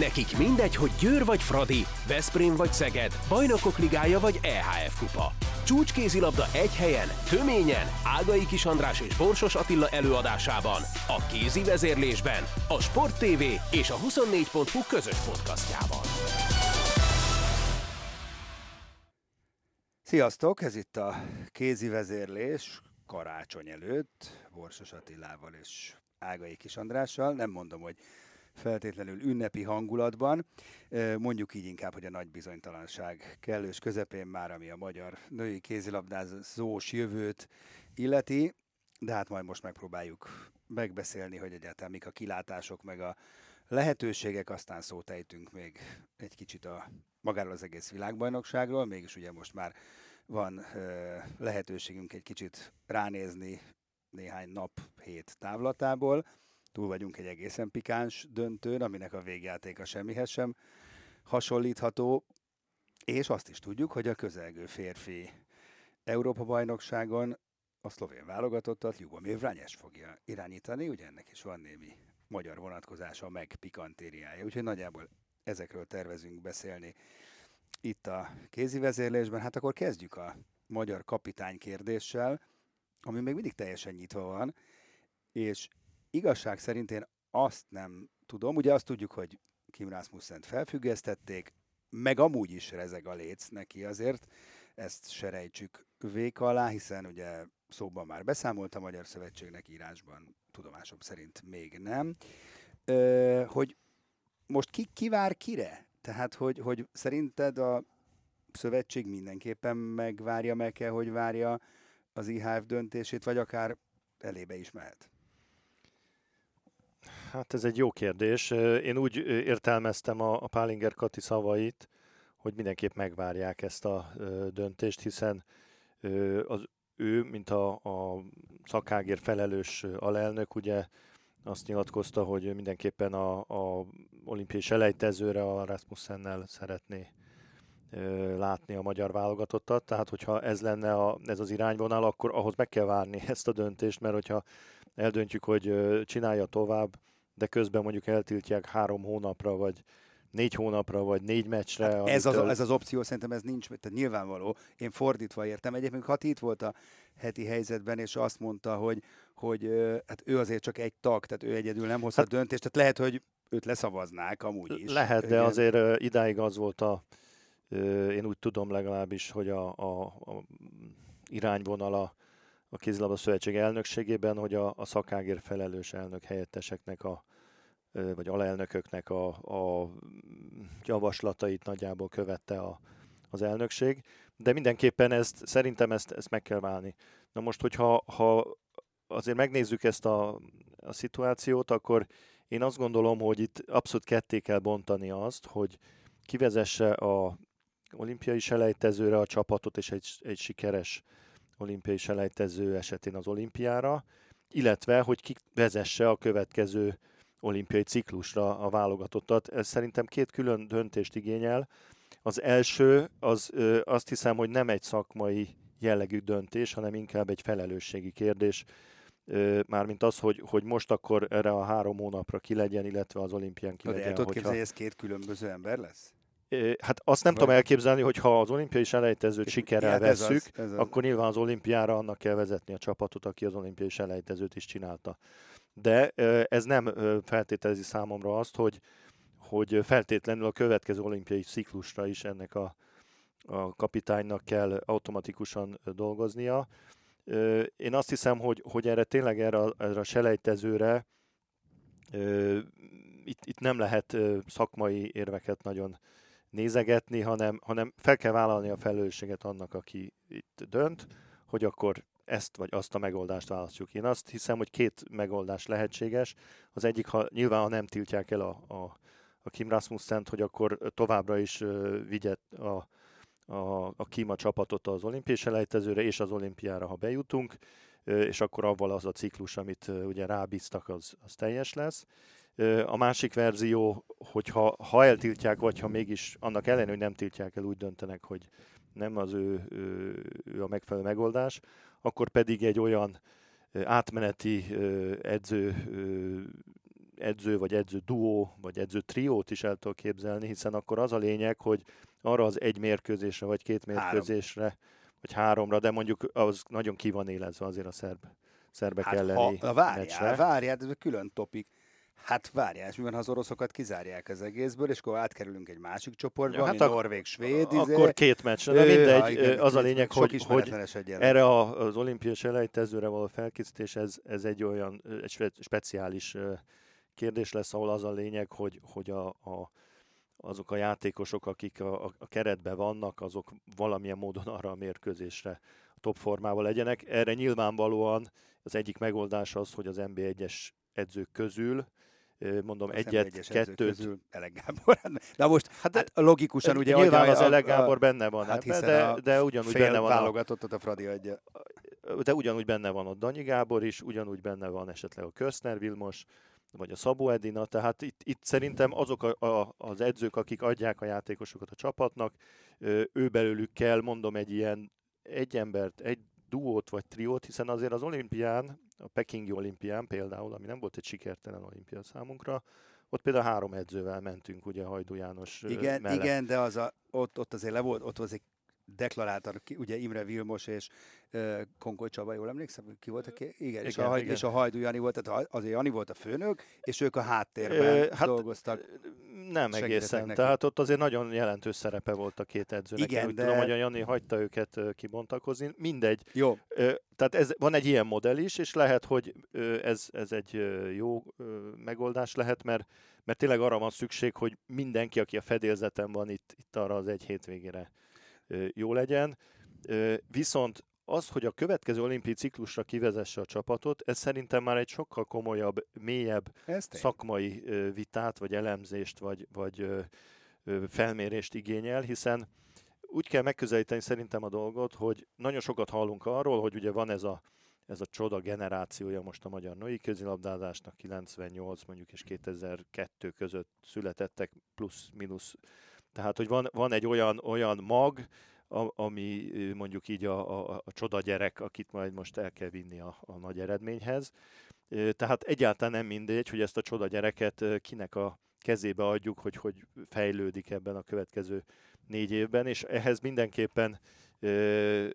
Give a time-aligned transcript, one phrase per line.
[0.00, 5.32] Nekik mindegy, hogy Győr vagy Fradi, Veszprém vagy Szeged, Bajnokok Ligája vagy EHF Kupa.
[5.64, 12.80] Csúcskézilabda egy helyen, töményen, Ágai Kis András és Borsos Attila előadásában, a kézi vezérlésben, a
[12.80, 16.04] Sport TV és a 24.hu közös podcastjában.
[20.02, 21.14] Sziasztok, ez itt a
[21.52, 27.32] kézi vezérlés karácsony előtt, Borsos Attilával és Ágai Kis Andrással.
[27.32, 27.96] Nem mondom, hogy
[28.56, 30.46] feltétlenül ünnepi hangulatban.
[31.18, 36.92] Mondjuk így inkább, hogy a nagy bizonytalanság kellős közepén már, ami a magyar női kézilabdázós
[36.92, 37.48] jövőt
[37.94, 38.54] illeti,
[39.00, 43.16] de hát majd most megpróbáljuk megbeszélni, hogy egyáltalán mik a kilátások, meg a
[43.68, 45.78] lehetőségek, aztán szót ejtünk még
[46.16, 49.74] egy kicsit a magáról az egész világbajnokságról, mégis ugye most már
[50.26, 50.64] van
[51.38, 53.60] lehetőségünk egy kicsit ránézni
[54.10, 56.26] néhány nap, hét távlatából
[56.76, 60.54] túl vagyunk egy egészen pikáns döntőn, aminek a végjátéka semmihez sem
[61.22, 62.24] hasonlítható,
[63.04, 65.30] és azt is tudjuk, hogy a közelgő férfi
[66.04, 67.38] Európa-bajnokságon
[67.80, 71.96] a szlovén válogatottat Ljubomir Vrányes fogja irányítani, ugye ennek is van némi
[72.28, 75.08] magyar vonatkozása, meg pikantériája, úgyhogy nagyjából
[75.44, 76.94] ezekről tervezünk beszélni
[77.80, 79.40] itt a kézi vezérlésben.
[79.40, 82.40] Hát akkor kezdjük a magyar kapitány kérdéssel,
[83.00, 84.54] ami még mindig teljesen nyitva van,
[85.32, 85.68] és
[86.16, 89.38] igazság szerint én azt nem tudom, ugye azt tudjuk, hogy
[89.70, 91.52] Kim Rasmussen-t felfüggesztették,
[91.90, 94.26] meg amúgy is rezeg a léc neki azért,
[94.74, 100.98] ezt se rejtsük véka alá, hiszen ugye szóban már beszámolt a Magyar Szövetségnek írásban, tudomásom
[101.00, 102.16] szerint még nem,
[102.88, 103.76] Ö, hogy
[104.46, 105.86] most ki, ki vár kire?
[106.00, 107.84] Tehát, hogy, hogy szerinted a
[108.52, 111.60] szövetség mindenképpen megvárja, meg kell, hogy várja
[112.12, 113.76] az IHF döntését, vagy akár
[114.18, 115.10] elébe is mehet?
[117.32, 118.50] Hát ez egy jó kérdés.
[118.82, 121.88] Én úgy értelmeztem a, a Pálinger Kati szavait,
[122.36, 124.12] hogy mindenképp megvárják ezt a
[124.50, 125.44] döntést, hiszen
[126.46, 126.64] az
[126.96, 128.24] ő, mint a, a
[128.64, 130.86] szakágér felelős alelnök, ugye
[131.44, 133.86] azt nyilatkozta, hogy mindenképpen a, a
[134.24, 137.12] olimpiai selejtezőre a Rasmussennel szeretné
[138.36, 142.68] látni a magyar válogatottat, tehát hogyha ez lenne a, ez az irányvonal, akkor ahhoz meg
[142.68, 144.42] kell várni ezt a döntést, mert hogyha
[144.94, 145.74] eldöntjük, hogy
[146.04, 146.96] csinálja tovább,
[147.36, 149.82] de közben mondjuk eltiltják három hónapra, vagy
[150.30, 151.84] négy hónapra, vagy négy meccsre.
[151.84, 154.56] Hát ez, az, ez az opció szerintem ez nincs, tehát nyilvánvaló.
[154.76, 155.74] Én fordítva értem.
[155.74, 156.74] Egyébként Hati itt volt a
[157.16, 159.02] heti helyzetben, és azt mondta, hogy,
[159.34, 159.70] hogy
[160.06, 163.10] hát ő azért csak egy tag, tehát ő egyedül nem hozhat hát, döntést, tehát lehet,
[163.10, 164.92] hogy őt leszavaznák amúgy is.
[164.92, 167.04] Lehet, de azért idáig az volt a,
[168.10, 170.42] én úgy tudom legalábbis, hogy a, a, a
[171.30, 172.14] irányvonala
[172.76, 177.24] a kézilabda szövetség elnökségében, hogy a, a szakágér felelős elnök helyetteseknek a,
[177.92, 179.90] vagy alelnököknek a, a
[180.84, 182.80] javaslatait nagyjából követte a,
[183.30, 184.04] az elnökség,
[184.36, 186.94] de mindenképpen ezt, szerintem ezt, ezt meg kell válni.
[187.32, 188.56] Na most, hogyha ha
[189.06, 190.40] azért megnézzük ezt a,
[190.76, 192.06] a szituációt, akkor
[192.48, 195.78] én azt gondolom, hogy itt abszolút ketté kell bontani azt, hogy
[196.24, 197.38] kivezesse a
[197.92, 201.02] olimpiai selejtezőre a csapatot, és egy, egy sikeres
[201.58, 204.04] olimpiai selejtező esetén az olimpiára,
[204.48, 206.98] illetve hogy ki vezesse a következő
[207.40, 209.48] olimpiai ciklusra a válogatottat.
[209.48, 211.68] Ez szerintem két külön döntést igényel.
[212.22, 213.50] Az első, az
[213.84, 218.64] azt hiszem, hogy nem egy szakmai jellegű döntés, hanem inkább egy felelősségi kérdés.
[219.66, 223.76] Mármint az, hogy, hogy most akkor erre a három hónapra ki legyen, illetve az olimpián
[223.76, 224.02] ki legyen.
[224.02, 226.15] De el tudod képzelni, hogy ez két különböző ember lesz?
[226.78, 227.42] Hát azt nem Vagy...
[227.42, 230.78] tudom elképzelni, hogy ha az olimpiai selejtezőt sikerrel hát vesszük, ez az, ez az.
[230.78, 235.18] akkor nyilván az olimpiára annak kell vezetni a csapatot, aki az olimpiai selejtezőt is csinálta.
[235.74, 236.08] De
[236.48, 238.80] ez nem feltételezi számomra azt, hogy,
[239.38, 242.76] hogy feltétlenül a következő olimpiai ciklusra is ennek a,
[243.46, 246.68] a kapitánynak kell automatikusan dolgoznia.
[247.76, 251.06] Én azt hiszem, hogy, hogy erre tényleg erre, erre a selejtezőre
[253.24, 255.98] itt, itt nem lehet szakmai érveket nagyon
[256.56, 261.06] nézegetni, hanem, hanem fel kell vállalni a felelősséget annak, aki itt dönt,
[261.46, 263.94] hogy akkor ezt vagy azt a megoldást választjuk.
[263.94, 266.34] Én azt hiszem, hogy két megoldás lehetséges.
[266.72, 268.98] Az egyik, ha nyilván ha nem tiltják el a, a,
[269.42, 272.88] a Kim Rasmussen-t, hogy akkor továbbra is uh, vigye a,
[273.46, 277.56] a, a Kima csapatot az olimpiai selejtezőre és az olimpiára, ha bejutunk,
[278.04, 282.06] és akkor avval az a ciklus, amit ugye rábíztak, az, az teljes lesz.
[282.86, 287.64] A másik verzió, hogyha ha eltiltják, vagy ha mégis annak ellenére, hogy nem tiltják el,
[287.64, 288.48] úgy döntenek, hogy
[288.92, 291.60] nem az ő, ő, ő a megfelelő megoldás,
[292.00, 293.20] akkor pedig egy olyan
[293.84, 294.64] átmeneti
[295.22, 295.74] edző
[297.16, 301.16] edző, vagy edző duó, vagy edző triót is el tudok képzelni, hiszen akkor az a
[301.16, 301.82] lényeg, hogy
[302.22, 304.78] arra az egy mérkőzésre, vagy két mérkőzésre, Három.
[305.20, 308.24] vagy háromra, de mondjuk az nagyon ki van élezve azért a szerb,
[308.70, 310.36] szerbek hát elleni ha, várjál, meccsre.
[310.36, 311.66] várjál, ez külön topik.
[312.26, 315.78] Hát várjál, és mi van, ha az oroszokat kizárják az egészből, és akkor átkerülünk egy
[315.78, 317.72] másik csoportba, ja, hát ami Norvég, Svéd.
[317.72, 317.94] Izé.
[317.94, 320.72] Akkor két meccs, de mindegy, ha, igen, az a lényeg, hogy, hogy
[321.06, 326.36] erre az olimpiai selejtezőre való felkészítés, ez, ez egy olyan egy speciális
[327.14, 329.70] kérdés lesz, ahol az a lényeg, hogy, hogy a, a,
[330.36, 335.60] azok a játékosok, akik a, a keretben vannak, azok valamilyen módon arra a mérkőzésre
[335.94, 337.04] a top formával legyenek.
[337.08, 338.32] Erre nyilvánvalóan
[338.62, 341.86] az egyik megoldás az, hogy az NB1-es edzők közül
[342.64, 344.08] mondom egyet, kettőt.
[344.30, 344.98] Elek Gábor.
[345.36, 346.94] De most hát, hát logikusan ugye...
[346.94, 350.78] Nyilván az Elek Gábor benne van hát ebbe, de, de ugyanúgy benne van válogatottat a
[350.78, 351.42] Fradi adja.
[352.22, 356.24] De ugyanúgy benne van ott Danyi Gábor is, ugyanúgy benne van esetleg a Köszner Vilmos,
[356.72, 361.00] vagy a Szabó Edina, tehát itt, itt szerintem azok a, a, az edzők, akik adják
[361.00, 362.34] a játékosokat a csapatnak,
[363.12, 364.92] ő belőlük kell, mondom, egy ilyen
[365.22, 366.18] egy embert, egy
[366.48, 371.04] duót vagy triót, hiszen azért az olimpián, a Pekingi olimpián például, ami nem volt egy
[371.04, 372.62] sikertelen olimpia számunkra,
[373.08, 376.22] ott például három edzővel mentünk, ugye Hajdú János Igen, mellett.
[376.22, 378.42] igen, de az a, ott, ott azért le volt, ott az egy
[378.84, 380.88] deklaráltan, ugye Imre Vilmos és
[381.32, 383.54] uh, Konkoly Csaba, jól emlékszem, ki volt a ké?
[383.58, 384.34] Igen, igen, és, a, igen.
[384.34, 388.06] és a Hajdú Jani volt, tehát azért Jani volt a főnök, és ők a háttérben
[388.06, 388.80] uh, hát, dolgoztak.
[389.50, 390.34] Nem egészen, neki.
[390.34, 393.10] tehát ott azért nagyon jelentős szerepe volt a két edzőnek.
[393.10, 393.42] Igen, Én úgy de...
[393.42, 395.74] tudom, hogy a Jani hagyta őket kibontakozni.
[395.76, 396.22] Mindegy.
[396.32, 396.58] Jó.
[397.16, 399.34] Tehát ez, van egy ilyen modell is, és lehet, hogy
[399.82, 401.24] ez, ez egy jó
[401.84, 402.86] megoldás lehet, mert,
[403.24, 407.06] mert tényleg arra van szükség, hogy mindenki, aki a fedélzeten van itt, itt arra az
[407.06, 407.92] egy hétvégére
[408.74, 409.38] jó legyen.
[410.28, 415.24] Viszont az, hogy a következő olimpiai ciklusra kivezesse a csapatot, ez szerintem már egy sokkal
[415.24, 417.62] komolyabb, mélyebb szakmai
[417.94, 419.86] vitát, vagy elemzést, vagy, vagy
[420.88, 422.48] felmérést igényel, hiszen
[423.00, 427.22] úgy kell megközelíteni szerintem a dolgot, hogy nagyon sokat hallunk arról, hogy ugye van ez
[427.22, 427.42] a,
[427.86, 434.52] ez a csoda generációja most a magyar női közilabdázásnak, 98 mondjuk és 2002 között születettek
[434.74, 435.54] plusz-minusz.
[436.12, 438.26] Tehát, hogy van, van egy olyan, olyan mag,
[438.94, 443.16] ami mondjuk így a, a, a csoda gyerek, akit majd most el kell vinni a,
[443.20, 444.32] a nagy eredményhez.
[444.88, 449.86] Tehát egyáltalán nem mindegy, hogy ezt a csoda gyereket kinek a kezébe adjuk, hogy hogy
[450.08, 451.64] fejlődik ebben a következő
[452.06, 454.00] négy évben, és ehhez mindenképpen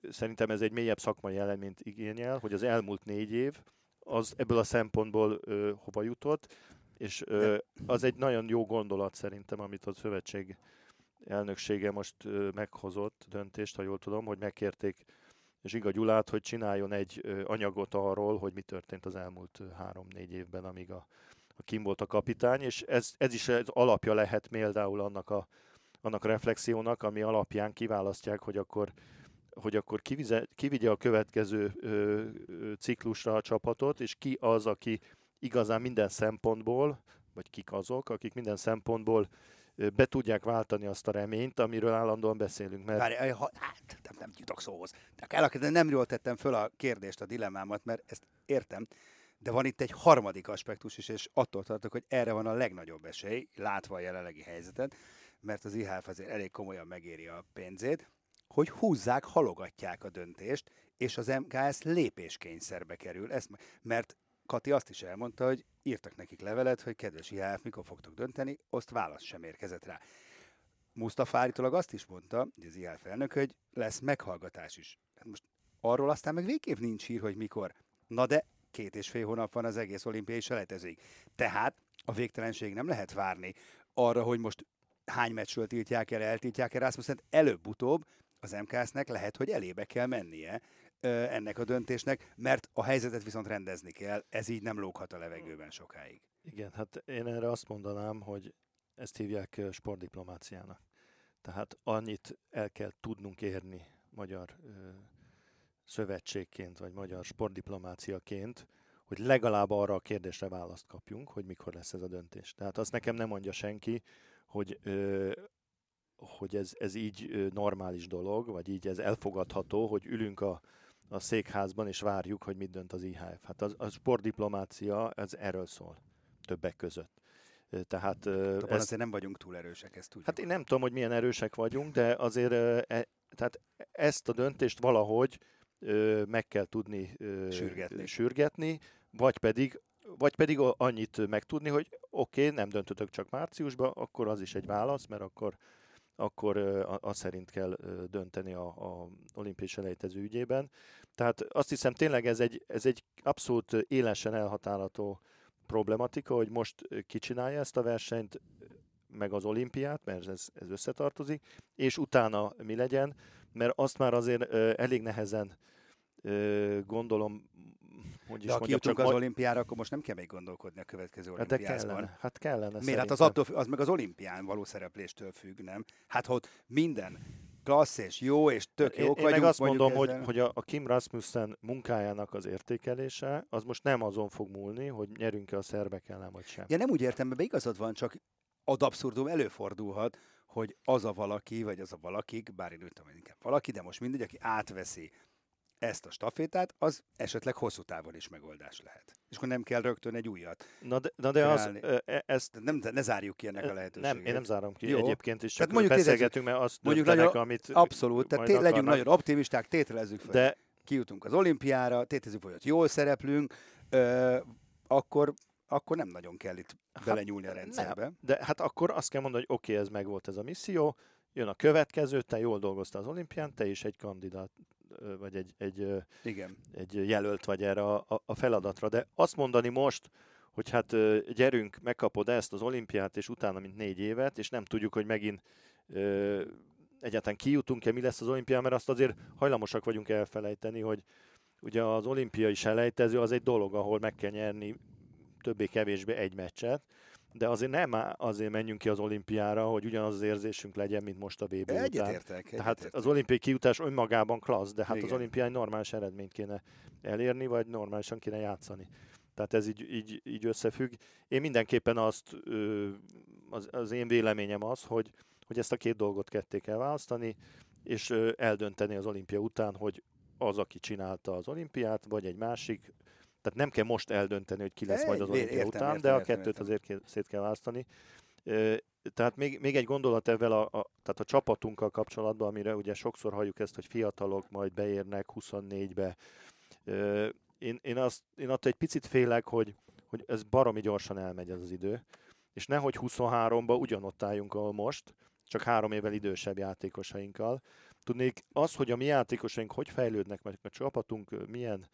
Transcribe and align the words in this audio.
szerintem 0.09 0.49
ez 0.49 0.61
egy 0.61 0.71
mélyebb 0.71 0.99
szakmai 0.99 1.37
eleményt 1.37 1.79
igényel, 1.83 2.37
hogy 2.37 2.53
az 2.53 2.63
elmúlt 2.63 3.05
négy 3.05 3.31
év 3.31 3.61
az 3.99 4.33
ebből 4.37 4.57
a 4.57 4.63
szempontból 4.63 5.39
hova 5.77 6.01
jutott, 6.01 6.55
és 6.97 7.23
az 7.85 8.03
egy 8.03 8.15
nagyon 8.15 8.49
jó 8.49 8.65
gondolat 8.65 9.15
szerintem, 9.15 9.59
amit 9.59 9.85
a 9.85 9.93
szövetség 9.93 10.57
elnöksége 11.25 11.91
most 11.91 12.15
meghozott 12.53 13.25
döntést, 13.29 13.75
ha 13.75 13.81
jól 13.81 13.97
tudom, 13.97 14.25
hogy 14.25 14.37
megkérték 14.37 15.05
Zsiga 15.63 15.91
Gyulát, 15.91 16.29
hogy 16.29 16.41
csináljon 16.41 16.93
egy 16.93 17.43
anyagot 17.43 17.93
arról, 17.93 18.37
hogy 18.37 18.53
mi 18.53 18.61
történt 18.61 19.05
az 19.05 19.15
elmúlt 19.15 19.61
három-négy 19.77 20.31
évben, 20.31 20.65
amíg 20.65 20.91
a, 20.91 21.07
a 21.55 21.63
Kim 21.63 21.83
volt 21.83 22.01
a 22.01 22.05
kapitány, 22.05 22.61
és 22.61 22.81
ez, 22.81 23.13
ez 23.17 23.33
is 23.33 23.47
az 23.47 23.69
alapja 23.69 24.13
lehet 24.13 24.47
például 24.47 24.99
annak 24.99 25.29
a, 25.29 25.47
annak 26.01 26.23
a 26.23 26.27
reflexiónak, 26.27 27.03
ami 27.03 27.21
alapján 27.21 27.73
kiválasztják, 27.73 28.39
hogy 28.41 28.57
akkor 28.57 28.93
hogy 29.55 29.75
akkor 29.75 30.01
kivize, 30.01 30.47
kivigye 30.55 30.89
a 30.89 30.95
következő 30.95 31.73
ö, 31.79 31.89
ö, 32.45 32.73
ciklusra 32.79 33.35
a 33.35 33.41
csapatot, 33.41 33.99
és 33.99 34.15
ki 34.15 34.37
az, 34.39 34.65
aki 34.65 34.99
igazán 35.39 35.81
minden 35.81 36.09
szempontból, 36.09 37.03
vagy 37.33 37.49
kik 37.49 37.71
azok, 37.71 38.09
akik 38.09 38.33
minden 38.33 38.55
szempontból 38.55 39.29
be 39.75 40.05
tudják 40.05 40.43
váltani 40.43 40.85
azt 40.85 41.07
a 41.07 41.11
reményt, 41.11 41.59
amiről 41.59 41.93
állandóan 41.93 42.37
beszélünk. 42.37 42.85
Mert... 42.85 42.99
Várj, 42.99 43.29
ha, 43.29 43.51
hát, 43.53 43.99
nem, 44.03 44.15
nem 44.19 44.31
jutok 44.37 44.61
szóhoz. 44.61 44.91
De 45.15 45.25
kell, 45.25 45.69
nem 45.69 45.89
jól 45.89 46.05
tettem 46.05 46.35
föl 46.35 46.53
a 46.53 46.71
kérdést, 46.77 47.21
a 47.21 47.25
dilemmámat, 47.25 47.85
mert 47.85 48.11
ezt 48.11 48.23
értem, 48.45 48.87
de 49.37 49.51
van 49.51 49.65
itt 49.65 49.81
egy 49.81 49.91
harmadik 49.91 50.47
aspektus 50.47 50.97
is, 50.97 51.09
és 51.09 51.29
attól 51.33 51.63
tartok, 51.63 51.91
hogy 51.91 52.03
erre 52.07 52.31
van 52.31 52.45
a 52.45 52.53
legnagyobb 52.53 53.05
esély, 53.05 53.47
látva 53.55 53.95
a 53.95 53.99
jelenlegi 53.99 54.41
helyzetet, 54.41 54.95
mert 55.39 55.65
az 55.65 55.73
IHF 55.73 56.07
azért 56.07 56.29
elég 56.29 56.51
komolyan 56.51 56.87
megéri 56.87 57.27
a 57.27 57.45
pénzét, 57.53 58.09
hogy 58.47 58.69
húzzák, 58.69 59.23
halogatják 59.23 60.03
a 60.03 60.09
döntést, 60.09 60.71
és 60.97 61.17
az 61.17 61.27
MKS 61.27 61.81
lépéskényszerbe 61.81 62.95
kerül. 62.95 63.31
Ezt, 63.31 63.49
mert 63.81 64.17
Kati 64.51 64.71
azt 64.71 64.89
is 64.89 65.01
elmondta, 65.01 65.45
hogy 65.45 65.65
írtak 65.83 66.15
nekik 66.15 66.41
levelet, 66.41 66.81
hogy 66.81 66.95
kedves 66.95 67.31
IHF, 67.31 67.61
mikor 67.63 67.85
fogtok 67.85 68.13
dönteni, 68.13 68.57
azt 68.69 68.89
válasz 68.89 69.23
sem 69.23 69.43
érkezett 69.43 69.85
rá. 69.85 69.99
Mustafa 70.93 71.37
állítólag 71.37 71.73
azt 71.73 71.93
is 71.93 72.05
mondta, 72.05 72.47
hogy 72.55 72.65
az 72.65 72.75
IHF 72.75 73.05
elnök, 73.05 73.33
hogy 73.33 73.55
lesz 73.73 73.99
meghallgatás 73.99 74.77
is. 74.77 74.99
Hát 75.15 75.25
most 75.25 75.43
arról 75.81 76.09
aztán 76.09 76.33
meg 76.33 76.45
végképp 76.45 76.77
nincs 76.77 77.05
hír, 77.05 77.19
hogy 77.19 77.35
mikor. 77.35 77.73
Na 78.07 78.25
de 78.25 78.45
két 78.71 78.95
és 78.95 79.09
fél 79.09 79.25
hónap 79.25 79.53
van 79.53 79.65
az 79.65 79.77
egész 79.77 80.05
olimpiai 80.05 80.39
selejtezőig. 80.39 80.99
Tehát 81.35 81.75
a 82.05 82.11
végtelenség 82.11 82.73
nem 82.73 82.87
lehet 82.87 83.13
várni 83.13 83.53
arra, 83.93 84.23
hogy 84.23 84.39
most 84.39 84.65
hány 85.05 85.33
meccsről 85.33 85.67
tiltják 85.67 86.11
el, 86.11 86.21
eltiltják 86.21 86.73
el 86.73 86.79
Rasmussen, 86.79 87.21
előbb-utóbb 87.29 88.05
az 88.39 88.51
MKS-nek 88.51 89.07
lehet, 89.07 89.37
hogy 89.37 89.49
elébe 89.49 89.85
kell 89.85 90.05
mennie 90.05 90.61
ennek 91.05 91.59
a 91.59 91.63
döntésnek, 91.63 92.33
mert 92.35 92.69
a 92.73 92.83
helyzetet 92.83 93.23
viszont 93.23 93.47
rendezni 93.47 93.91
kell, 93.91 94.25
ez 94.29 94.47
így 94.47 94.61
nem 94.61 94.79
lóghat 94.79 95.13
a 95.13 95.17
levegőben 95.17 95.69
sokáig. 95.69 96.21
Igen, 96.43 96.71
hát 96.73 97.03
én 97.05 97.27
erre 97.27 97.49
azt 97.49 97.67
mondanám, 97.67 98.21
hogy 98.21 98.53
ezt 98.95 99.17
hívják 99.17 99.61
sportdiplomáciának. 99.71 100.81
Tehát 101.41 101.77
annyit 101.83 102.37
el 102.49 102.69
kell 102.69 102.91
tudnunk 102.99 103.41
érni 103.41 103.85
magyar 104.09 104.55
ö, 104.63 104.69
szövetségként, 105.85 106.77
vagy 106.77 106.93
magyar 106.93 107.25
sportdiplomáciaként, 107.25 108.67
hogy 109.05 109.17
legalább 109.17 109.71
arra 109.71 109.93
a 109.93 109.99
kérdésre 109.99 110.47
választ 110.47 110.87
kapjunk, 110.87 111.29
hogy 111.29 111.45
mikor 111.45 111.73
lesz 111.73 111.93
ez 111.93 112.01
a 112.01 112.07
döntés. 112.07 112.53
Tehát 112.53 112.77
azt 112.77 112.91
nekem 112.91 113.15
nem 113.15 113.27
mondja 113.27 113.51
senki, 113.51 114.03
hogy 114.45 114.79
ö, 114.83 115.31
hogy 116.15 116.55
ez, 116.55 116.71
ez 116.79 116.95
így 116.95 117.49
normális 117.53 118.07
dolog, 118.07 118.47
vagy 118.47 118.69
így 118.69 118.87
ez 118.87 118.99
elfogadható, 118.99 119.87
hogy 119.87 120.05
ülünk 120.05 120.39
a, 120.41 120.61
a 121.11 121.19
székházban, 121.19 121.87
és 121.87 121.99
várjuk, 121.99 122.43
hogy 122.43 122.55
mit 122.55 122.69
dönt 122.69 122.93
az 122.93 123.03
IHF. 123.03 123.43
Hát 123.43 123.61
az, 123.61 123.75
a 123.77 123.89
sportdiplomácia, 123.89 125.11
ez 125.11 125.33
erről 125.33 125.65
szól, 125.65 125.97
többek 126.45 126.75
között. 126.75 127.21
Tehát, 127.87 128.25
ez, 128.25 128.63
azért 128.67 129.01
nem 129.01 129.11
vagyunk 129.11 129.37
túl 129.37 129.57
erősek, 129.57 129.95
ezt 129.95 130.09
tudjuk. 130.09 130.25
Hát 130.25 130.39
én 130.39 130.47
nem 130.47 130.63
tudom, 130.63 130.81
hogy 130.81 130.91
milyen 130.91 131.11
erősek 131.11 131.55
vagyunk, 131.55 131.93
de 131.93 132.15
azért 132.15 132.51
e, 132.91 133.07
tehát 133.35 133.59
ezt 133.91 134.29
a 134.29 134.33
döntést 134.33 134.79
valahogy 134.79 135.39
meg 136.25 136.47
kell 136.47 136.65
tudni 136.65 137.17
sürgetni. 137.49 138.05
sürgetni, 138.05 138.79
vagy 139.11 139.37
pedig 139.37 139.81
vagy 140.17 140.35
pedig 140.35 140.59
annyit 140.59 141.27
megtudni, 141.27 141.69
hogy 141.69 141.97
oké, 142.09 142.43
okay, 142.43 142.55
nem 142.55 142.69
döntötök 142.69 143.09
csak 143.09 143.29
márciusban, 143.29 143.91
akkor 143.95 144.27
az 144.27 144.41
is 144.41 144.55
egy 144.55 144.65
válasz, 144.65 145.05
mert 145.05 145.21
akkor 145.21 145.57
akkor 146.21 146.57
az 147.01 147.17
szerint 147.17 147.49
kell 147.49 147.77
dönteni 148.09 148.53
a, 148.53 148.67
a 148.67 149.09
olimpiai 149.33 149.67
selejtező 149.67 150.21
ügyében. 150.21 150.69
Tehát 151.15 151.41
azt 151.41 151.69
hiszem 151.69 151.93
tényleg 151.93 152.25
ez 152.25 152.39
egy, 152.39 152.63
ez 152.67 152.85
egy 152.85 153.03
abszolút 153.23 153.71
élesen 153.71 154.33
elhatárolható 154.33 155.21
problematika, 155.65 156.35
hogy 156.35 156.49
most 156.49 156.87
kicsinálja 157.07 157.59
ezt 157.59 157.77
a 157.77 157.81
versenyt, 157.81 158.41
meg 159.07 159.33
az 159.33 159.45
olimpiát, 159.45 160.01
mert 160.03 160.27
ez, 160.27 160.47
ez 160.53 160.69
összetartozik, 160.69 161.43
és 161.75 161.97
utána 161.97 162.53
mi 162.57 162.75
legyen, 162.75 163.15
mert 163.51 163.73
azt 163.75 163.97
már 163.97 164.13
azért 164.13 164.53
elég 164.53 165.01
nehezen 165.01 165.57
gondolom 166.85 167.49
hogy 168.27 168.45
de 168.45 168.53
ha 168.53 168.59
kijutunk 168.59 168.99
az 168.99 169.09
olimpiára, 169.09 169.59
akkor 169.59 169.77
most 169.77 169.91
nem 169.91 170.01
kell 170.01 170.15
még 170.15 170.27
gondolkodni 170.27 170.79
a 170.79 170.83
következő 170.83 171.31
hát 171.31 171.51
olimpiában. 171.51 171.77
Hát 171.77 171.85
kellene, 171.87 172.17
hát 172.19 172.37
kellene 172.37 172.79
Miért? 172.83 172.99
Hát 172.99 173.11
az, 173.11 173.21
attól, 173.21 173.45
az 173.53 173.67
meg 173.67 173.79
az 173.79 173.89
olimpián 173.89 174.45
való 174.45 174.63
szerepléstől 174.63 175.31
függ, 175.31 175.59
nem? 175.59 175.85
Hát 176.07 176.25
ha 176.25 176.33
ott 176.33 176.49
minden 176.67 177.19
klassz 177.63 177.97
és 177.97 178.21
jó, 178.21 178.51
és 178.51 178.67
tök 178.75 178.97
jók 178.97 179.17
én, 179.17 179.23
vagyunk. 179.23 179.33
Én 179.33 179.39
meg 179.39 179.49
azt 179.49 179.59
mondom, 179.59 179.91
ezzel... 179.91 179.97
hogy, 179.97 180.25
hogy 180.25 180.39
a, 180.39 180.51
a 180.53 180.61
Kim 180.61 180.87
Rasmussen 180.87 181.57
munkájának 181.61 182.33
az 182.33 182.45
értékelése, 182.45 183.45
az 183.49 183.63
most 183.63 183.83
nem 183.83 184.01
azon 184.01 184.29
fog 184.29 184.49
múlni, 184.49 184.87
hogy 184.87 185.09
nyerünk-e 185.17 185.57
a 185.57 185.61
szerbek 185.61 186.09
ellen, 186.09 186.31
vagy 186.31 186.45
sem. 186.45 186.65
Ja, 186.67 186.77
nem 186.77 186.89
úgy 186.89 187.01
értem, 187.01 187.27
mert 187.27 187.41
igazad 187.41 187.77
van, 187.77 187.93
csak 187.93 188.15
ad 188.63 188.83
abszurdum 188.83 189.27
előfordulhat, 189.27 190.17
hogy 190.45 190.75
az 190.83 191.05
a 191.05 191.13
valaki, 191.13 191.63
vagy 191.63 191.79
az 191.79 191.93
a 191.93 191.97
valakik, 192.01 192.55
bár 192.55 192.71
én 192.71 192.83
úgy 192.83 193.15
inkább 193.15 193.37
valaki, 193.41 193.71
de 193.71 193.81
most 193.81 193.99
mindegy, 193.99 194.21
aki 194.21 194.37
átveszi 194.39 195.11
ezt 195.81 196.05
a 196.05 196.11
stafétát, 196.11 196.75
az 196.77 197.03
esetleg 197.15 197.55
hosszú 197.55 197.81
távon 197.81 198.15
is 198.15 198.27
megoldás 198.27 198.81
lehet. 198.83 199.11
És 199.29 199.37
akkor 199.37 199.47
nem 199.47 199.63
kell 199.63 199.81
rögtön 199.81 200.15
egy 200.15 200.27
újat 200.27 200.65
Na 200.81 200.99
de, 200.99 201.11
na 201.15 201.31
de 201.31 201.47
az, 201.47 201.69
e, 202.05 202.23
ezt... 202.25 202.59
Nem, 202.59 202.81
ne 202.91 203.01
zárjuk 203.01 203.37
ki 203.37 203.47
ennek 203.47 203.69
a 203.69 203.73
lehetőséget. 203.73 204.15
Nem, 204.15 204.25
én 204.25 204.33
nem 204.33 204.43
zárom 204.43 204.73
ki 204.73 204.87
Jó. 204.87 204.97
egyébként 204.97 205.43
is, 205.43 205.53
csak 205.53 205.67
tehát 205.67 205.81
mondjuk 205.81 206.05
beszélgetünk, 206.05 206.45
mert 206.45 206.57
azt 206.57 206.79
mondjuk 206.81 207.05
nagyon, 207.05 207.27
amit 207.27 207.69
Abszolút, 207.69 208.27
tehát 208.27 208.45
té- 208.45 208.61
legyünk 208.61 208.85
nagyon 208.85 209.07
optimisták, 209.07 209.67
tételezzük 209.67 210.19
fel. 210.19 210.31
De... 210.31 210.57
Kijutunk 210.83 211.25
az 211.25 211.33
olimpiára, 211.33 212.05
tételezzük, 212.05 212.43
hogy 212.43 212.53
ott 212.53 212.63
jól 212.63 212.87
szereplünk, 212.87 213.53
ö, 213.89 214.37
akkor 214.87 215.33
akkor 215.67 215.97
nem 215.97 216.07
nagyon 216.07 216.37
kell 216.37 216.57
itt 216.57 216.75
hát, 216.93 217.05
belenyúlni 217.05 217.47
a 217.47 217.53
rendszerbe. 217.53 218.01
Nem, 218.01 218.17
de 218.19 218.37
hát 218.41 218.61
akkor 218.61 218.91
azt 218.91 219.09
kell 219.09 219.21
mondani, 219.21 219.45
hogy 219.47 219.55
oké, 219.55 219.71
okay, 219.71 219.83
ez 219.83 219.89
meg 219.89 220.05
volt 220.05 220.27
ez 220.27 220.37
a 220.37 220.43
misszió, 220.43 220.97
jön 221.33 221.47
a 221.47 221.53
következő, 221.53 222.21
te 222.21 222.39
jól 222.39 222.59
dolgoztál 222.59 223.01
az 223.01 223.07
olimpián, 223.07 223.53
te 223.53 223.65
is 223.65 223.83
egy 223.83 223.97
kandidát 223.97 224.49
vagy 225.19 225.35
egy, 225.35 225.53
egy, 225.57 225.87
Igen. 226.23 226.57
egy 226.71 227.07
jelölt 227.09 227.45
vagy 227.45 227.63
erre 227.63 227.83
a, 227.83 228.21
a 228.25 228.35
feladatra. 228.35 228.89
De 228.89 229.07
azt 229.15 229.35
mondani 229.35 229.69
most, 229.69 230.09
hogy 230.51 230.69
hát 230.69 230.95
gyerünk, 231.33 231.77
megkapod 231.81 232.29
ezt 232.29 232.53
az 232.53 232.61
olimpiát, 232.61 233.17
és 233.17 233.29
utána 233.29 233.59
mint 233.59 233.75
négy 233.75 233.99
évet, 233.99 234.37
és 234.37 234.49
nem 234.49 234.65
tudjuk, 234.65 234.93
hogy 234.93 235.05
megint 235.05 235.41
ö, 235.87 236.41
egyáltalán 236.99 237.37
kijutunk-e, 237.37 237.91
mi 237.91 238.01
lesz 238.01 238.21
az 238.21 238.27
olimpián, 238.27 238.61
mert 238.61 238.75
azt 238.75 238.89
azért 238.89 239.17
hajlamosak 239.35 239.85
vagyunk 239.85 240.09
elfelejteni, 240.09 240.79
hogy 240.79 241.03
ugye 241.61 241.83
az 241.83 242.05
olimpiai 242.05 242.53
selejtező 242.53 243.19
az 243.19 243.31
egy 243.31 243.43
dolog, 243.43 243.75
ahol 243.75 243.99
meg 243.99 244.15
kell 244.15 244.31
nyerni 244.31 244.75
többé-kevésbé 245.41 246.13
egy 246.13 246.35
meccset, 246.35 246.83
de 247.33 247.47
azért 247.47 247.71
nem 247.71 247.91
azért 248.17 248.51
menjünk 248.51 248.79
ki 248.79 248.89
az 248.89 248.99
olimpiára, 248.99 249.65
hogy 249.65 249.85
ugyanaz 249.85 250.13
az 250.13 250.21
érzésünk 250.21 250.75
legyen, 250.75 251.03
mint 251.03 251.19
most 251.19 251.41
a 251.41 251.45
VB 251.45 251.53
után. 251.53 251.83
Egyetértek. 251.83 252.49
Tehát 252.49 252.89
az 252.91 253.05
olimpiai 253.05 253.39
kijutás 253.39 253.79
önmagában 253.79 254.39
klassz, 254.39 254.73
de 254.73 254.85
hát 254.85 254.95
Igen. 254.95 255.09
az 255.09 255.15
olimpiai 255.15 255.49
normális 255.49 255.93
eredményt 255.93 256.31
kéne 256.31 256.63
elérni, 257.01 257.47
vagy 257.47 257.67
normálisan 257.67 258.19
kéne 258.19 258.37
játszani. 258.37 258.87
Tehát 259.33 259.53
ez 259.53 259.67
így, 259.67 259.93
így, 259.93 260.21
így 260.23 260.45
összefügg. 260.45 260.91
Én 261.27 261.41
mindenképpen 261.41 261.97
azt, 261.97 262.35
az, 263.49 263.67
az 263.71 263.91
én 263.91 264.07
véleményem 264.07 264.63
az, 264.63 264.83
hogy, 264.83 265.11
hogy 265.47 265.57
ezt 265.57 265.71
a 265.71 265.77
két 265.77 265.95
dolgot 265.95 266.29
ketté 266.29 266.59
kell 266.59 266.77
választani, 266.77 267.35
és 267.83 268.09
eldönteni 268.35 268.95
az 268.95 269.05
olimpia 269.05 269.39
után, 269.39 269.75
hogy 269.75 270.03
az, 270.37 270.57
aki 270.57 270.79
csinálta 270.79 271.35
az 271.35 271.47
olimpiát, 271.47 272.05
vagy 272.09 272.25
egy 272.25 272.35
másik, 272.35 272.93
tehát 273.41 273.57
nem 273.57 273.69
kell 273.69 273.83
most 273.83 274.09
eldönteni, 274.09 274.61
hogy 274.61 274.73
ki 274.73 274.85
lesz 274.85 275.05
majd 275.05 275.21
az 275.21 275.29
olimpia 275.29 275.65
után, 275.65 275.81
értem, 275.81 276.01
de 276.01 276.13
a 276.13 276.21
kettőt 276.21 276.45
értem. 276.45 276.63
azért 276.63 277.07
szét 277.07 277.27
kell 277.27 277.41
választani. 277.41 277.85
Tehát 279.13 279.35
még, 279.35 279.59
még 279.59 279.75
egy 279.75 279.83
gondolat 279.83 280.27
ezzel 280.27 280.51
a, 280.51 280.61
a, 280.61 280.85
tehát 281.03 281.19
a 281.19 281.23
csapatunkkal 281.23 281.89
kapcsolatban, 281.89 282.47
amire 282.47 282.75
ugye 282.75 282.93
sokszor 282.93 283.33
halljuk 283.33 283.59
ezt, 283.59 283.75
hogy 283.75 283.85
fiatalok 283.85 284.49
majd 284.49 284.73
beérnek 284.73 285.25
24-be. 285.35 286.15
Én, 287.57 287.79
én, 287.81 287.97
azt, 287.97 288.21
én 288.35 288.49
attól 288.49 288.71
egy 288.71 288.77
picit 288.77 289.05
félek, 289.05 289.47
hogy, 289.47 289.75
hogy 290.07 290.23
ez 290.27 290.43
baromi 290.43 290.81
gyorsan 290.81 291.17
elmegy 291.17 291.49
ez 291.49 291.61
az 291.61 291.71
idő, 291.71 292.03
és 292.53 292.65
nehogy 292.65 292.95
23-ba 292.99 293.79
ugyanott 293.79 294.23
álljunk, 294.23 294.53
ahol 294.53 294.73
most, 294.73 295.15
csak 295.47 295.61
három 295.61 295.91
évvel 295.91 296.13
idősebb 296.13 296.57
játékosainkkal. 296.57 297.61
Tudnék, 298.03 298.43
az, 298.51 298.75
hogy 298.75 298.91
a 298.91 298.95
mi 298.95 299.05
játékosaink 299.05 299.71
hogy 299.71 299.89
fejlődnek, 299.89 300.43
mert 300.43 300.65
a 300.65 300.69
csapatunk 300.69 301.47
milyen 301.47 301.87